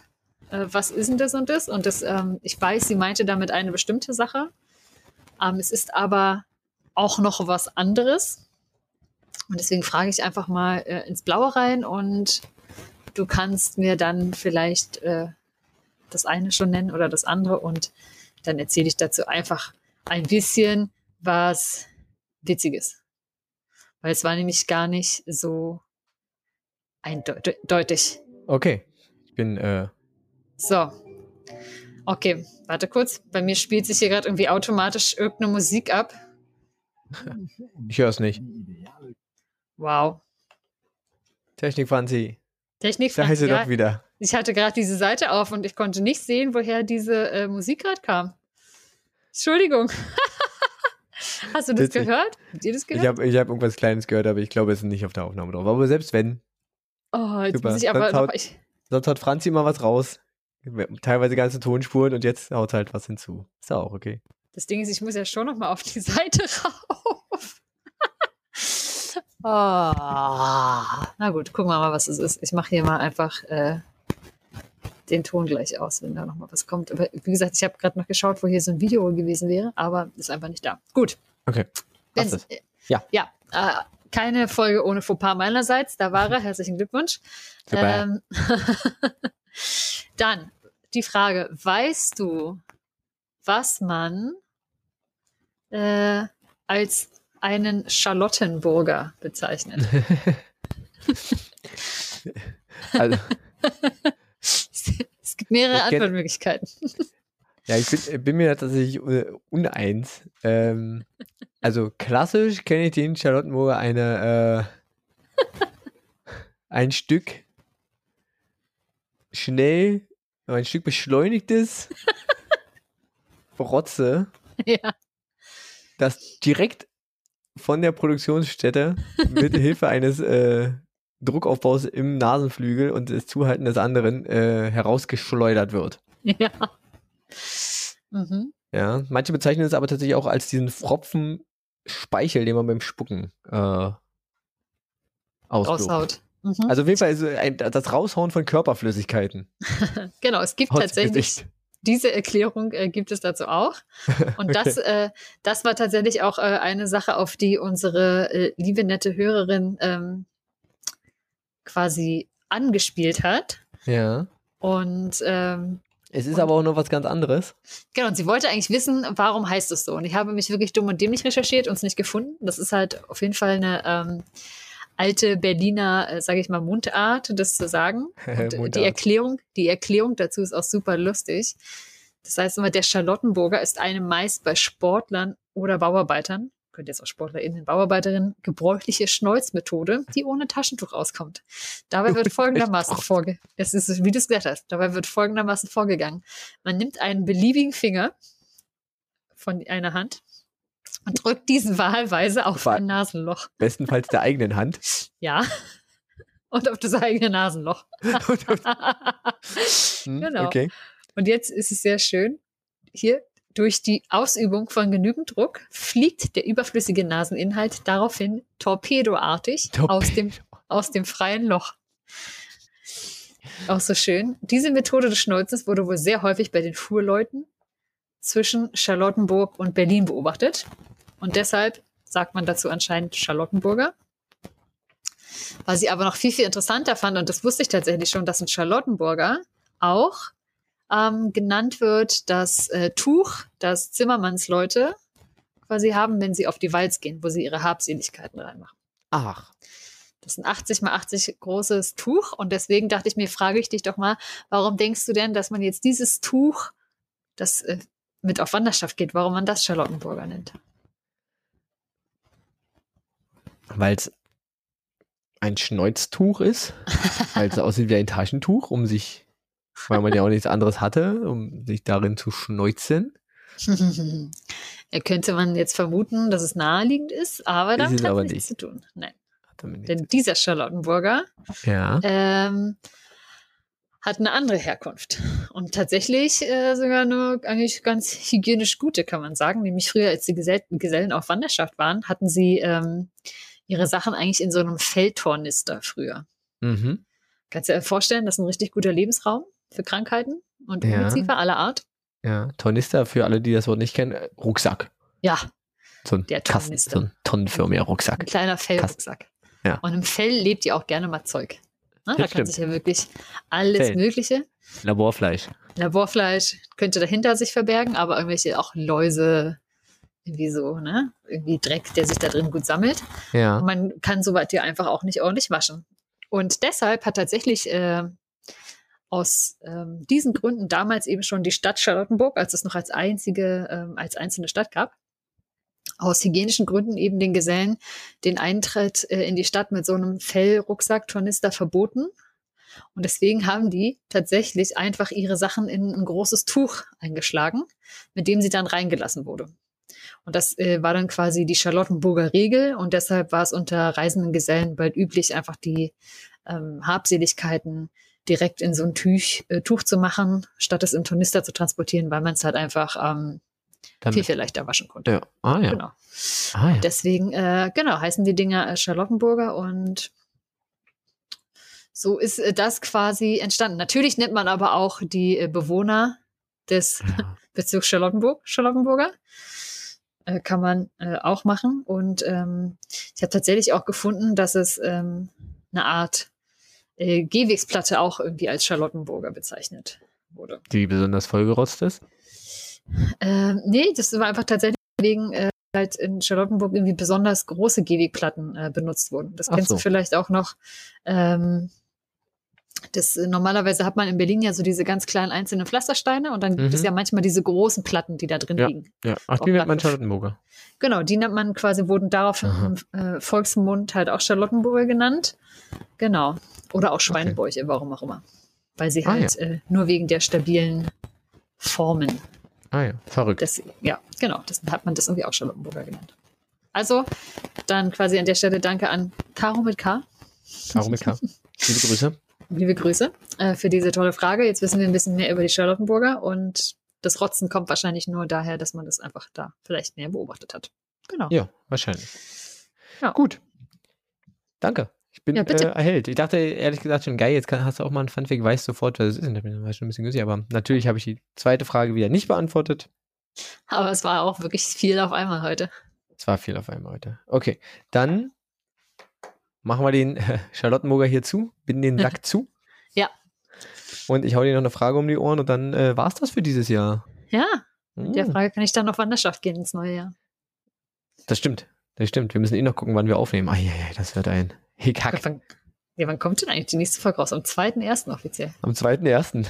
[0.51, 1.69] äh, was ist denn das und das?
[1.69, 4.51] Und das, ähm, ich weiß, sie meinte damit eine bestimmte Sache.
[5.43, 6.45] Ähm, es ist aber
[6.99, 8.49] auch noch was anderes.
[9.49, 12.43] Und deswegen frage ich einfach mal äh, ins Blaue rein und
[13.15, 15.29] du kannst mir dann vielleicht äh,
[16.11, 17.93] das eine schon nennen oder das andere und
[18.45, 19.73] dann erzähle ich dazu einfach
[20.05, 20.91] ein bisschen
[21.21, 21.87] was
[22.43, 23.03] Witziges.
[24.01, 25.81] Weil es war nämlich gar nicht so
[27.03, 28.21] eindeutig.
[28.47, 28.85] Okay.
[29.27, 29.89] Ich bin, äh,
[30.57, 30.93] So.
[32.05, 33.21] Okay, warte kurz.
[33.31, 36.13] Bei mir spielt sich hier gerade irgendwie automatisch irgendeine Musik ab.
[37.89, 38.43] Ich höre es nicht.
[39.77, 40.21] Wow.
[41.57, 42.39] Technik Franzi.
[42.81, 43.15] Technik.
[43.15, 44.05] Da ist sie ja, doch wieder.
[44.19, 47.83] ich hatte gerade diese Seite auf und ich konnte nicht sehen, woher diese äh, Musik
[47.83, 48.35] gerade kam.
[49.29, 49.91] Entschuldigung.
[51.55, 52.07] Hast du das Witzig.
[52.07, 52.37] gehört?
[52.53, 53.07] Habt ihr das Ich gehört?
[53.07, 55.53] habe ich hab irgendwas Kleines gehört, aber ich glaube, es ist nicht auf der Aufnahme
[55.53, 55.67] drauf.
[55.67, 56.41] Aber selbst wenn,
[57.13, 57.73] oh, jetzt Super.
[57.73, 58.59] muss ich aber Sonst haut- ich,
[58.91, 60.21] sonst hat Franzi mal was raus.
[61.03, 63.47] Teilweise ganze Tonspuren und jetzt haut halt was hinzu.
[63.61, 64.21] Ist ja auch okay.
[64.59, 67.63] Das Ding ist, ich muss ja schon noch mal auf die Seite rauf.
[69.45, 69.93] oh.
[71.17, 72.43] Na gut, gucken wir mal, was es ist.
[72.43, 73.79] Ich mache hier mal einfach äh,
[75.11, 76.91] den Ton gleich aus, wenn da noch mal was kommt.
[76.91, 79.73] Aber wie gesagt, ich habe gerade noch geschaut, wo hier so ein Video gewesen wäre,
[79.77, 80.81] aber ist einfach nicht da.
[80.93, 81.19] Gut.
[81.47, 81.67] Okay.
[82.17, 82.51] Ist?
[82.51, 83.05] äh, Ja.
[83.13, 83.75] Ja, äh,
[84.11, 85.97] keine Folge ohne Fauxpas meinerseits.
[85.97, 86.41] Da war er.
[86.41, 87.21] Herzlichen Glückwunsch.
[87.71, 88.23] Ähm,
[90.17, 90.51] dann
[90.95, 92.59] die Frage: Weißt du,
[93.45, 94.35] was man
[95.71, 96.25] äh,
[96.67, 97.11] als
[97.41, 99.87] einen Charlottenburger bezeichnet?
[102.93, 103.19] Also,
[104.41, 106.69] es gibt mehrere Antwortmöglichkeiten.
[107.67, 109.01] ja, ich bin, bin mir tatsächlich
[109.51, 110.23] uneins.
[110.43, 111.05] Ähm,
[111.61, 114.79] also klassisch kenne ich den Charlottenburger eine äh,
[116.69, 117.45] ein Stück
[119.33, 120.07] schnell,
[120.47, 121.89] ein Stück beschleunigtes
[123.59, 124.29] Rotze,
[124.65, 124.95] ja.
[125.99, 126.89] Das direkt
[127.57, 128.97] von der Produktionsstätte
[129.31, 130.73] mit Hilfe eines äh,
[131.21, 136.01] Druckaufbaus im Nasenflügel und des Zuhalten des anderen äh, herausgeschleudert wird.
[136.23, 136.51] ja.
[138.11, 138.53] Mhm.
[138.73, 141.45] Ja, manche bezeichnen es aber tatsächlich auch als diesen Fropfen
[141.87, 143.91] Speichel, den man beim Spucken äh,
[145.51, 146.21] Raushaut.
[146.43, 146.55] Mhm.
[146.69, 149.51] Also auf jeden Fall ein, das Raushauen von Körperflüssigkeiten.
[150.21, 151.47] genau, es gibt tatsächlich Gesicht.
[151.89, 153.75] Diese Erklärung äh, gibt es dazu auch.
[154.39, 155.11] Und das, äh,
[155.43, 160.25] das war tatsächlich auch äh, eine Sache, auf die unsere äh, liebe nette Hörerin ähm,
[161.65, 163.59] quasi angespielt hat.
[163.85, 164.27] Ja.
[164.59, 165.81] Und ähm,
[166.11, 167.55] Es ist Und- aber auch noch was ganz anderes.
[167.95, 169.95] genau, und sie wollte eigentlich wissen, warum heißt es so.
[169.95, 172.37] Und ich habe mich wirklich dumm und dämlich recherchiert und es nicht gefunden.
[172.41, 174.23] Das ist halt auf jeden Fall eine ähm,
[174.99, 178.09] alte Berliner, äh, sage ich mal, Mundart, das zu sagen.
[178.59, 181.55] Und die Erklärung, die Erklärung dazu ist auch super lustig.
[182.25, 187.07] Das heißt immer, der Charlottenburger ist eine meist bei Sportlern oder Bauarbeitern, könnte jetzt auch
[187.07, 191.43] SportlerInnen, Bauarbeiterinnen, gebräuchliche Schnolzmethode, die ohne Taschentuch auskommt.
[191.89, 196.25] Dabei wird folgendermaßen vorge, es ist, wie du es gesagt hast, dabei wird folgendermaßen vorgegangen.
[196.65, 198.15] Man nimmt einen beliebigen Finger
[199.35, 200.23] von einer Hand
[201.09, 203.49] und drückt diesen wahlweise auf ein Nasenloch.
[203.59, 204.79] Bestenfalls der eigenen Hand.
[205.21, 205.43] Ja.
[206.51, 207.85] Und auf das eigene Nasenloch.
[210.05, 210.47] Hm, Genau.
[210.47, 210.71] Okay.
[211.17, 212.39] Und jetzt ist es sehr schön.
[212.93, 213.23] Hier
[213.55, 220.31] durch die Ausübung von genügend Druck fliegt der überflüssige Naseninhalt daraufhin torpedoartig aus, dem,
[220.69, 221.75] aus dem freien Loch.
[223.67, 224.37] Auch so schön.
[224.41, 227.47] Diese Methode des Schnolzens wurde wohl sehr häufig bei den Fuhrleuten
[228.21, 230.67] zwischen Charlottenburg und Berlin beobachtet.
[231.21, 233.95] Und deshalb sagt man dazu anscheinend Charlottenburger.
[235.65, 238.41] Was ich aber noch viel, viel interessanter fand, und das wusste ich tatsächlich schon, dass
[238.41, 239.41] ein Charlottenburger
[239.81, 240.19] auch
[240.91, 244.95] ähm, genannt wird das äh, Tuch, das Zimmermannsleute
[245.67, 248.77] quasi haben, wenn sie auf die Walz gehen, wo sie ihre Habseligkeiten reinmachen.
[249.11, 249.53] Ach.
[250.21, 253.69] Das ist ein 80 mal 80 großes Tuch und deswegen dachte ich mir, frage ich
[253.69, 254.17] dich doch mal,
[254.51, 256.71] warum denkst du denn, dass man jetzt dieses Tuch,
[257.37, 257.79] das äh,
[258.29, 260.53] mit auf Wanderschaft geht, warum man das Charlottenburger nennt?
[263.69, 264.13] Weil es
[265.41, 266.75] ein Schneuztuch ist.
[267.35, 269.27] Weil es aussieht wie ein Taschentuch, um sich,
[269.89, 273.15] weil man ja auch nichts anderes hatte, um sich darin zu schneuzen.
[275.05, 278.33] könnte man jetzt vermuten, dass es naheliegend ist, aber Ist damit es hat aber es
[278.33, 278.61] nichts nicht.
[278.61, 278.85] zu tun.
[278.95, 279.13] Nein,
[279.63, 281.25] denn dieser Charlottenburger
[281.63, 282.01] Ja.
[282.03, 282.77] ähm,
[284.01, 285.19] hat eine andere Herkunft.
[285.53, 289.63] Und tatsächlich äh, sogar eine eigentlich ganz hygienisch gute, kann man sagen.
[289.63, 293.11] Nämlich früher, als die Gesell Gesellen auf Wanderschaft waren, hatten sie ähm,
[293.67, 296.27] ihre Sachen eigentlich in so einem Feldtornister früher.
[296.61, 297.05] Mhm.
[297.51, 300.99] Kannst du dir vorstellen, das ist ein richtig guter Lebensraum für Krankheiten und Ja.
[300.99, 301.83] Ungeziefer aller Art?
[302.25, 302.49] Ja.
[302.59, 304.91] Tornister, für alle, die das Wort nicht kennen, Rucksack.
[305.23, 305.39] Ja,
[306.05, 306.91] So ein Der Kasten, Tornister.
[306.91, 308.27] so ein tonnenförmiger ein Rucksack.
[308.27, 309.27] kleiner Fellrucksack.
[309.65, 309.79] Ja.
[309.83, 311.59] Und im Fell lebt ja auch gerne mal Zeug.
[312.09, 312.15] Ne?
[312.17, 313.07] Da kann sich ja wirklich
[313.51, 313.97] alles Fell.
[313.97, 314.45] Mögliche
[314.83, 315.49] Laborfleisch.
[315.77, 319.59] Laborfleisch könnte dahinter sich verbergen, aber irgendwelche auch Läuse,
[320.25, 321.13] irgendwie so, ne?
[321.29, 323.03] Irgendwie Dreck, der sich da drin gut sammelt.
[323.33, 323.59] Ja.
[323.59, 325.85] Und man kann soweit ja einfach auch nicht ordentlich waschen.
[326.31, 328.05] Und deshalb hat tatsächlich äh,
[329.11, 333.69] aus ähm, diesen Gründen damals eben schon die Stadt Charlottenburg, als es noch als einzige,
[333.71, 334.95] ähm, als einzelne Stadt gab,
[335.99, 337.77] aus hygienischen Gründen eben den Gesellen
[338.25, 342.09] den Eintritt äh, in die Stadt mit so einem Fellrucksack, Tornister verboten.
[342.95, 347.65] Und deswegen haben die tatsächlich einfach ihre Sachen in ein großes Tuch eingeschlagen,
[348.15, 349.49] mit dem sie dann reingelassen wurde.
[350.25, 354.33] Und das äh, war dann quasi die Charlottenburger Regel und deshalb war es unter reisenden
[354.33, 355.95] Gesellen bald üblich, einfach die
[356.47, 357.91] ähm, Habseligkeiten
[358.29, 362.11] direkt in so ein Tuch, äh, Tuch zu machen, statt es im Tornister zu transportieren,
[362.11, 363.41] weil man es halt einfach ähm,
[364.01, 364.27] Damit.
[364.27, 365.11] viel leichter waschen konnte.
[365.11, 365.21] Ja.
[365.43, 365.71] Ah ja.
[365.71, 365.91] Genau.
[366.53, 366.79] Ah, ja.
[366.79, 370.13] Deswegen, äh, genau, heißen die Dinger äh, Charlottenburger und
[371.93, 373.77] so ist äh, das quasi entstanden.
[373.77, 376.19] Natürlich nennt man aber auch die äh, Bewohner
[376.71, 377.37] des Ja.
[377.55, 379.11] Bezirks Charlottenburg, Charlottenburger.
[380.45, 381.83] Kann man auch machen.
[381.87, 382.77] Und ähm,
[383.17, 385.31] ich habe tatsächlich auch gefunden, dass es ähm,
[385.73, 386.31] eine Art
[386.99, 389.99] Gehwegsplatte auch irgendwie als Charlottenburger bezeichnet
[390.31, 390.61] wurde.
[390.71, 392.03] Die besonders vollgerotzt ist.
[393.21, 398.57] Ähm, nee, das war einfach tatsächlich wegen äh, halt in Charlottenburg irgendwie besonders große Gehwegplatten
[398.57, 399.35] äh, benutzt wurden.
[399.37, 399.77] Das Ach kennst so.
[399.77, 400.55] du vielleicht auch noch.
[401.05, 401.71] Ähm,
[402.93, 406.43] das, äh, normalerweise hat man in Berlin ja so diese ganz kleinen einzelnen Pflastersteine und
[406.43, 406.87] dann gibt es Mhm.
[406.87, 408.67] ja manchmal diese großen Platten, die da drin Ja.
[408.69, 408.93] liegen.
[409.05, 409.17] Ja.
[409.27, 409.79] Ach, die nennt man.
[409.81, 410.39] Charlottenburger.
[410.79, 412.67] Genau, die nennt man quasi, wurden darauf Aha.
[412.93, 415.37] im äh, Volksmund halt auch Charlottenburger genannt.
[415.99, 416.37] Genau.
[416.73, 418.23] Oder auch Schweinebäuche, warum auch immer.
[418.77, 420.89] Weil sie Ah, halt äh, nur wegen der stabilen
[421.57, 422.21] Formen
[422.71, 422.93] Ah ja.
[423.07, 423.43] Verrückt.
[423.43, 424.43] das, ja, genau.
[424.47, 426.15] Das hat man das irgendwie auch Charlottenburger genannt.
[426.73, 427.05] Also,
[427.67, 430.03] dann quasi an der Stelle danke an Caro mit K.
[430.73, 431.17] Caro mit K.
[431.67, 432.13] Liebe Grüße.
[432.51, 434.45] liebe Grüße äh, für diese tolle Frage.
[434.45, 438.27] Jetzt wissen wir ein bisschen mehr über die Charlottenburger und das Rotzen kommt wahrscheinlich nur
[438.27, 440.71] daher, dass man das einfach da vielleicht mehr beobachtet hat.
[441.09, 441.29] Genau.
[441.31, 442.09] Ja, wahrscheinlich.
[443.01, 443.13] Ja.
[443.13, 443.41] Gut.
[444.61, 444.91] Danke.
[445.37, 446.09] Ich bin Ja, äh, erhellt.
[446.09, 448.65] Ich dachte ehrlich gesagt schon, geil, jetzt kann, hast du auch mal einen Funfact, weißt
[448.65, 449.29] sofort, was es ist.
[449.29, 450.23] Und ich schon ein bisschen günstig.
[450.23, 452.89] Aber natürlich habe ich die zweite Frage wieder nicht beantwortet.
[453.67, 455.71] Aber es war auch wirklich viel auf einmal heute.
[456.17, 457.19] Es war viel auf einmal heute.
[457.27, 457.61] Okay,
[457.91, 458.33] dann
[459.63, 462.49] machen wir den äh, Charlottenburger hier zu, binden den Sack zu.
[462.93, 463.11] Ja.
[464.09, 466.31] Und ich hau dir noch eine Frage um die Ohren und dann äh, war's das
[466.31, 467.05] für dieses Jahr.
[467.29, 467.47] Ja,
[467.95, 470.15] mit der Frage kann ich dann auf Wanderschaft gehen ins neue Jahr.
[471.27, 471.69] Das stimmt.
[471.97, 472.33] Das stimmt.
[472.33, 473.49] Wir müssen eh noch gucken, wann wir aufnehmen.
[473.49, 475.25] Eieiei, das wird ein Hickhack.
[475.25, 475.43] Wann,
[475.97, 477.33] ja, wann kommt denn eigentlich die nächste Folge raus?
[477.33, 478.13] Am 2.1.
[478.13, 478.53] offiziell.
[478.63, 479.47] Am 2.1.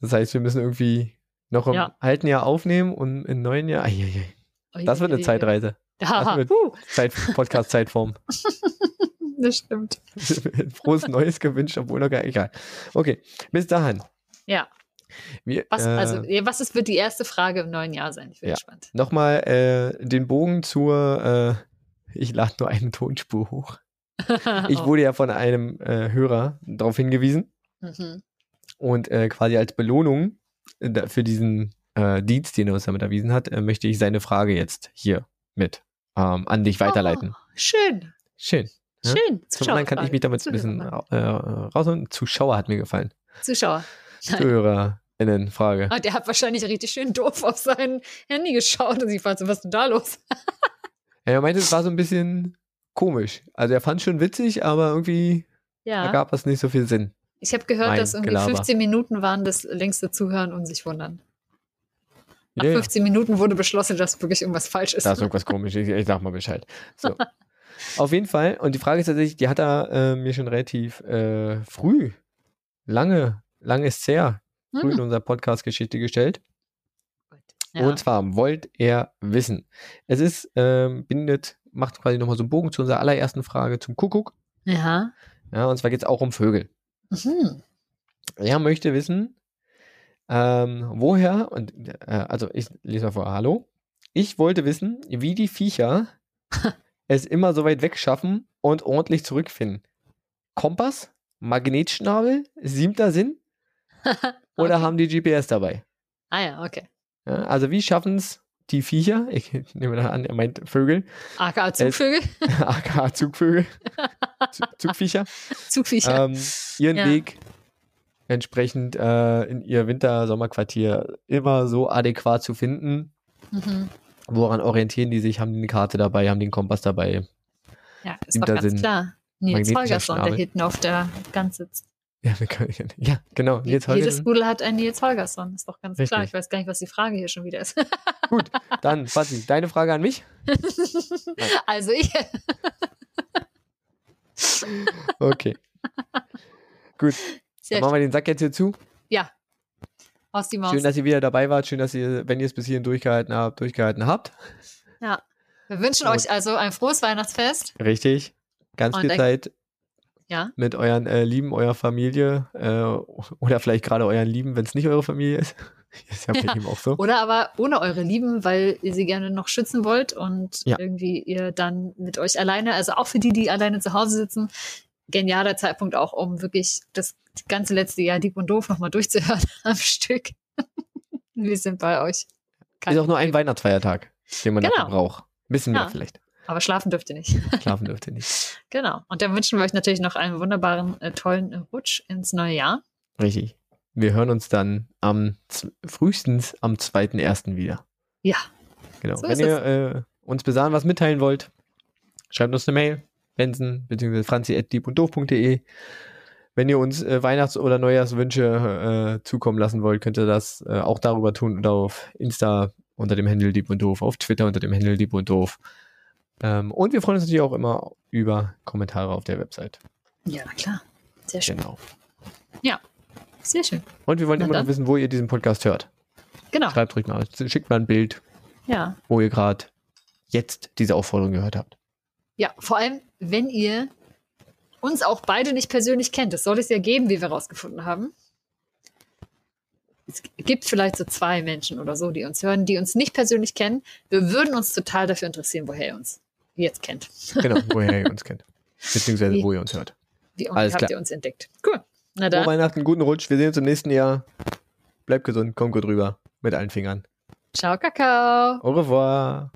[0.00, 1.16] Das heißt, wir müssen irgendwie
[1.50, 1.96] noch im Ja.
[2.00, 3.84] alten Jahr aufnehmen und im neuen Jahr.
[3.84, 4.34] Eieiei.
[4.84, 5.76] Das wird eine Zeitreise.
[6.02, 6.50] Ja, wird-
[6.88, 8.14] Zeit, Podcast-Zeitform.
[9.38, 10.02] das stimmt.
[10.74, 12.50] Frohes Neues gewünscht, obwohl noch gar egal.
[12.92, 14.02] Okay, bis dahin.
[14.46, 14.68] Ja,
[15.44, 18.30] Wir, was, äh, also, was ist, wird die erste Frage im neuen Jahr sein?
[18.32, 18.54] Ich bin Ja.
[18.56, 18.90] gespannt.
[18.92, 19.38] Nochmal
[19.98, 21.56] äh, den Bogen zur,
[22.12, 23.78] äh, ich lade nur eine Tonspur hoch.
[24.68, 28.22] Ich wurde ja von einem äh, Hörer darauf hingewiesen Mhm.
[28.78, 30.38] und äh, quasi als Belohnung
[30.80, 34.20] äh, für diesen äh, Dienst, den er uns damit erwiesen hat, äh, möchte ich seine
[34.20, 35.82] Frage jetzt hier mit
[36.16, 37.34] ähm, an dich weiterleiten.
[37.34, 38.70] Oh, schön, Schön.
[39.04, 39.12] Ja?
[39.14, 39.42] schön.
[39.48, 42.10] Zum anderen kann ich mich damit ein bisschen äh, rausholen.
[42.10, 43.12] Zuschauer hat mir gefallen.
[43.42, 43.84] Zuschauer.
[44.28, 44.38] Nein.
[44.40, 45.88] ZuhörerInnen Frage.
[45.90, 49.46] Ah, der hat wahrscheinlich richtig schön doof auf sein Handy geschaut und ich war so,
[49.46, 50.18] was ist denn da los?
[51.28, 52.56] Ja, Er meinte, es war so ein bisschen
[52.96, 53.42] komisch.
[53.54, 55.46] Also er fand schon witzig, aber irgendwie
[55.84, 57.12] Ja, ergab es nicht so viel Sinn.
[57.38, 58.54] ich habe gehört, Mein dass irgendwie Gelaber.
[58.56, 61.20] 15 Minuten waren das längste Zuhören und sich wundern.
[62.56, 62.76] Nach Ja, ja.
[62.78, 65.06] 15 Minuten wurde beschlossen, dass wirklich irgendwas falsch ist.
[65.06, 65.76] Da ist irgendwas komisch.
[65.76, 66.66] Ich, ich sag mal Bescheid.
[66.96, 67.16] So.
[67.98, 68.56] Auf jeden Fall.
[68.56, 72.12] Und die Frage ist tatsächlich, die hat er äh, mir schon relativ äh, früh,
[72.86, 74.40] lange, lange ist es her,
[74.72, 75.00] früh in Hm.
[75.04, 76.40] unserer Podcast-Geschichte gestellt.
[77.74, 77.86] Ja.
[77.86, 79.66] Und zwar wollt er wissen.
[80.06, 83.96] Es ist, ähm, bindet, macht quasi nochmal so einen Bogen zu unserer allerersten Frage zum
[83.96, 84.34] Kuckuck.
[84.64, 85.12] ja.
[85.52, 86.68] Ja, und zwar geht es auch um Vögel.
[87.10, 87.62] Mhm.
[88.34, 89.36] Er möchte wissen,
[90.28, 93.68] ähm, woher, und äh, also ich lese mal vor, hallo.
[94.12, 96.08] Ich wollte wissen, wie die Viecher
[97.06, 99.82] es immer so weit weg schaffen und ordentlich zurückfinden.
[100.56, 103.38] Kompass, Magnetschnabel, siebter Sinn
[104.56, 104.82] oder Okay.
[104.82, 105.84] haben die GPS dabei?
[106.30, 106.88] Ah ja, okay.
[107.24, 111.04] Ja, also wie schaffen es die Viecher, ich nehme da an, er meint Vögel,
[111.38, 112.20] aka Zugvögel,
[112.60, 113.66] aka Zugvögel,
[114.52, 115.24] Zug- Zugviecher,
[115.68, 116.24] Zugviecher.
[116.24, 116.36] ähm,
[116.78, 117.06] ihren Ja.
[117.06, 117.38] Weg
[118.28, 123.12] entsprechend äh, in ihr Winter-Sommerquartier immer so adäquat zu finden.
[123.50, 123.88] mhm.
[124.28, 125.38] Woran orientieren die sich?
[125.38, 126.28] Haben die eine Karte dabei?
[126.28, 127.22] Haben die einen Kompass dabei?
[128.02, 128.78] Ja, ist doch siebter ganz Sinn.
[128.80, 129.14] klar.
[129.38, 131.84] Nils Holgersson, der hinten auf der Gans sitzt.
[132.26, 133.60] Ja, können, ja genau.
[133.62, 134.22] Jedes heute.
[134.24, 136.20] Pudel hat einen Nils Holgersson, ist doch ganz klar.
[136.22, 136.24] Richtig.
[136.30, 137.76] Ich weiß gar nicht, was die Frage hier schon wieder ist.
[138.28, 138.50] Gut,
[138.82, 140.24] dann, Fazzi, deine Frage an mich?
[141.66, 142.12] also ich,
[145.18, 145.56] Okay.
[146.98, 147.14] Gut,
[147.62, 148.72] sehr dann machen wir den Sack jetzt hier zu.
[149.08, 149.30] ja,
[150.32, 150.72] aus die Maus.
[150.72, 151.66] Schön, dass ihr wieder dabei wart.
[151.66, 154.32] Schön, dass ihr, wenn ihr es bis hierhin durchgehalten habt, durchgehalten habt.
[155.00, 155.22] ja.
[155.68, 157.74] Wir wünschen Und- euch also ein frohes Weihnachtsfest.
[157.80, 158.34] Richtig.
[158.76, 159.50] Ganz Und viel Zeit
[160.28, 162.82] Ja, mit euren äh, Lieben, eurer Familie äh,
[163.38, 165.54] oder vielleicht gerade euren Lieben, wenn es nicht eure Familie ist.
[166.10, 166.54] ist ja bei Ja.
[166.56, 166.96] ihm auch so.
[166.96, 170.78] Oder aber ohne eure Lieben, weil ihr sie gerne noch schützen wollt und Ja.
[170.80, 174.48] irgendwie ihr dann mit euch alleine, also auch für die, die alleine zu Hause sitzen,
[175.08, 177.14] genialer Zeitpunkt auch, um wirklich das
[177.48, 180.30] ganze letzte Jahr Dieb und Doof nochmal durchzuhören am Stück.
[181.34, 182.26] Wir sind bei euch.
[182.80, 183.32] Kein Ist auch nur ein.
[183.32, 184.10] Weihnachtsfeiertag,
[184.44, 184.74] den man Genau.
[184.76, 185.22] dafür braucht.
[185.24, 185.88] Ein bisschen mehr Ja.
[185.88, 186.20] vielleicht.
[186.46, 187.36] Aber schlafen dürft ihr nicht.
[187.62, 188.60] Schlafen dürft ihr nicht.
[188.70, 189.02] genau.
[189.08, 192.82] Und dann wünschen wir euch natürlich noch einen wunderbaren, äh, tollen Rutsch ins neue Jahr.
[193.20, 193.56] Richtig.
[193.94, 195.36] Wir hören uns dann am
[195.86, 197.56] frühestens am 2.1.
[197.56, 197.84] wieder.
[198.22, 198.36] Ja.
[199.00, 199.16] Genau.
[199.16, 201.50] So Wenn ihr äh, uns bis dahin was mitteilen wollt,
[202.30, 203.02] schreibt uns eine Mail.
[203.36, 204.22] Benson bzw.
[204.22, 205.60] franzi.diebunddoof.de.
[206.54, 210.80] Wenn ihr uns äh, Weihnachts- oder Neujahrswünsche äh, zukommen lassen wollt, könnt ihr das äh,
[210.80, 214.60] auch darüber tun und auf Insta unter dem Handel Dieb und Doof, auf Twitter unter
[214.60, 215.58] dem Handel Dieb und Doof.
[216.42, 219.78] Ähm, und wir freuen uns natürlich auch immer über Kommentare auf der Website.
[220.24, 220.82] Ja, na klar.
[221.26, 221.56] Sehr schön.
[221.56, 221.78] Genau.
[223.42, 223.80] Sehr schön.
[224.06, 224.64] Und wir wollen Na immer dann.
[224.64, 225.88] noch wissen, wo ihr diesen Podcast hört.
[226.50, 226.68] Genau.
[226.70, 228.20] Schreibt ruhig mal, schickt mal ein Bild,
[228.66, 228.96] Ja.
[229.06, 229.66] wo ihr gerade
[230.26, 231.76] jetzt diese Aufforderung gehört habt.
[232.36, 233.86] Ja, vor allem, wenn ihr
[234.80, 236.32] uns auch beide nicht persönlich kennt.
[236.32, 238.12] Das soll es ja geben, wie wir rausgefunden haben.
[240.08, 243.54] Es gibt vielleicht so zwei Menschen oder so, die uns hören, die uns nicht persönlich
[243.54, 243.82] kennen.
[244.08, 246.20] Wir würden uns total dafür interessieren, woher ihr uns
[246.64, 247.08] jetzt kennt.
[247.34, 248.44] Genau, woher ihr uns kennt.
[248.92, 249.42] Beziehungsweise Wie?
[249.42, 249.94] wo ihr uns hört.
[250.36, 250.90] Wie Alles habt klar.
[250.90, 251.48] ihr uns entdeckt?
[251.66, 251.82] Cool.
[252.14, 252.46] Na Frohe dann.
[252.46, 253.30] Weihnachten, guten Rutsch.
[253.30, 254.24] Wir sehen uns im nächsten Jahr.
[255.06, 256.18] Bleibt gesund, kommt gut rüber.
[256.40, 257.04] Mit allen Fingern.
[257.54, 258.60] Ciao, Kakao.
[258.60, 259.50] Au revoir.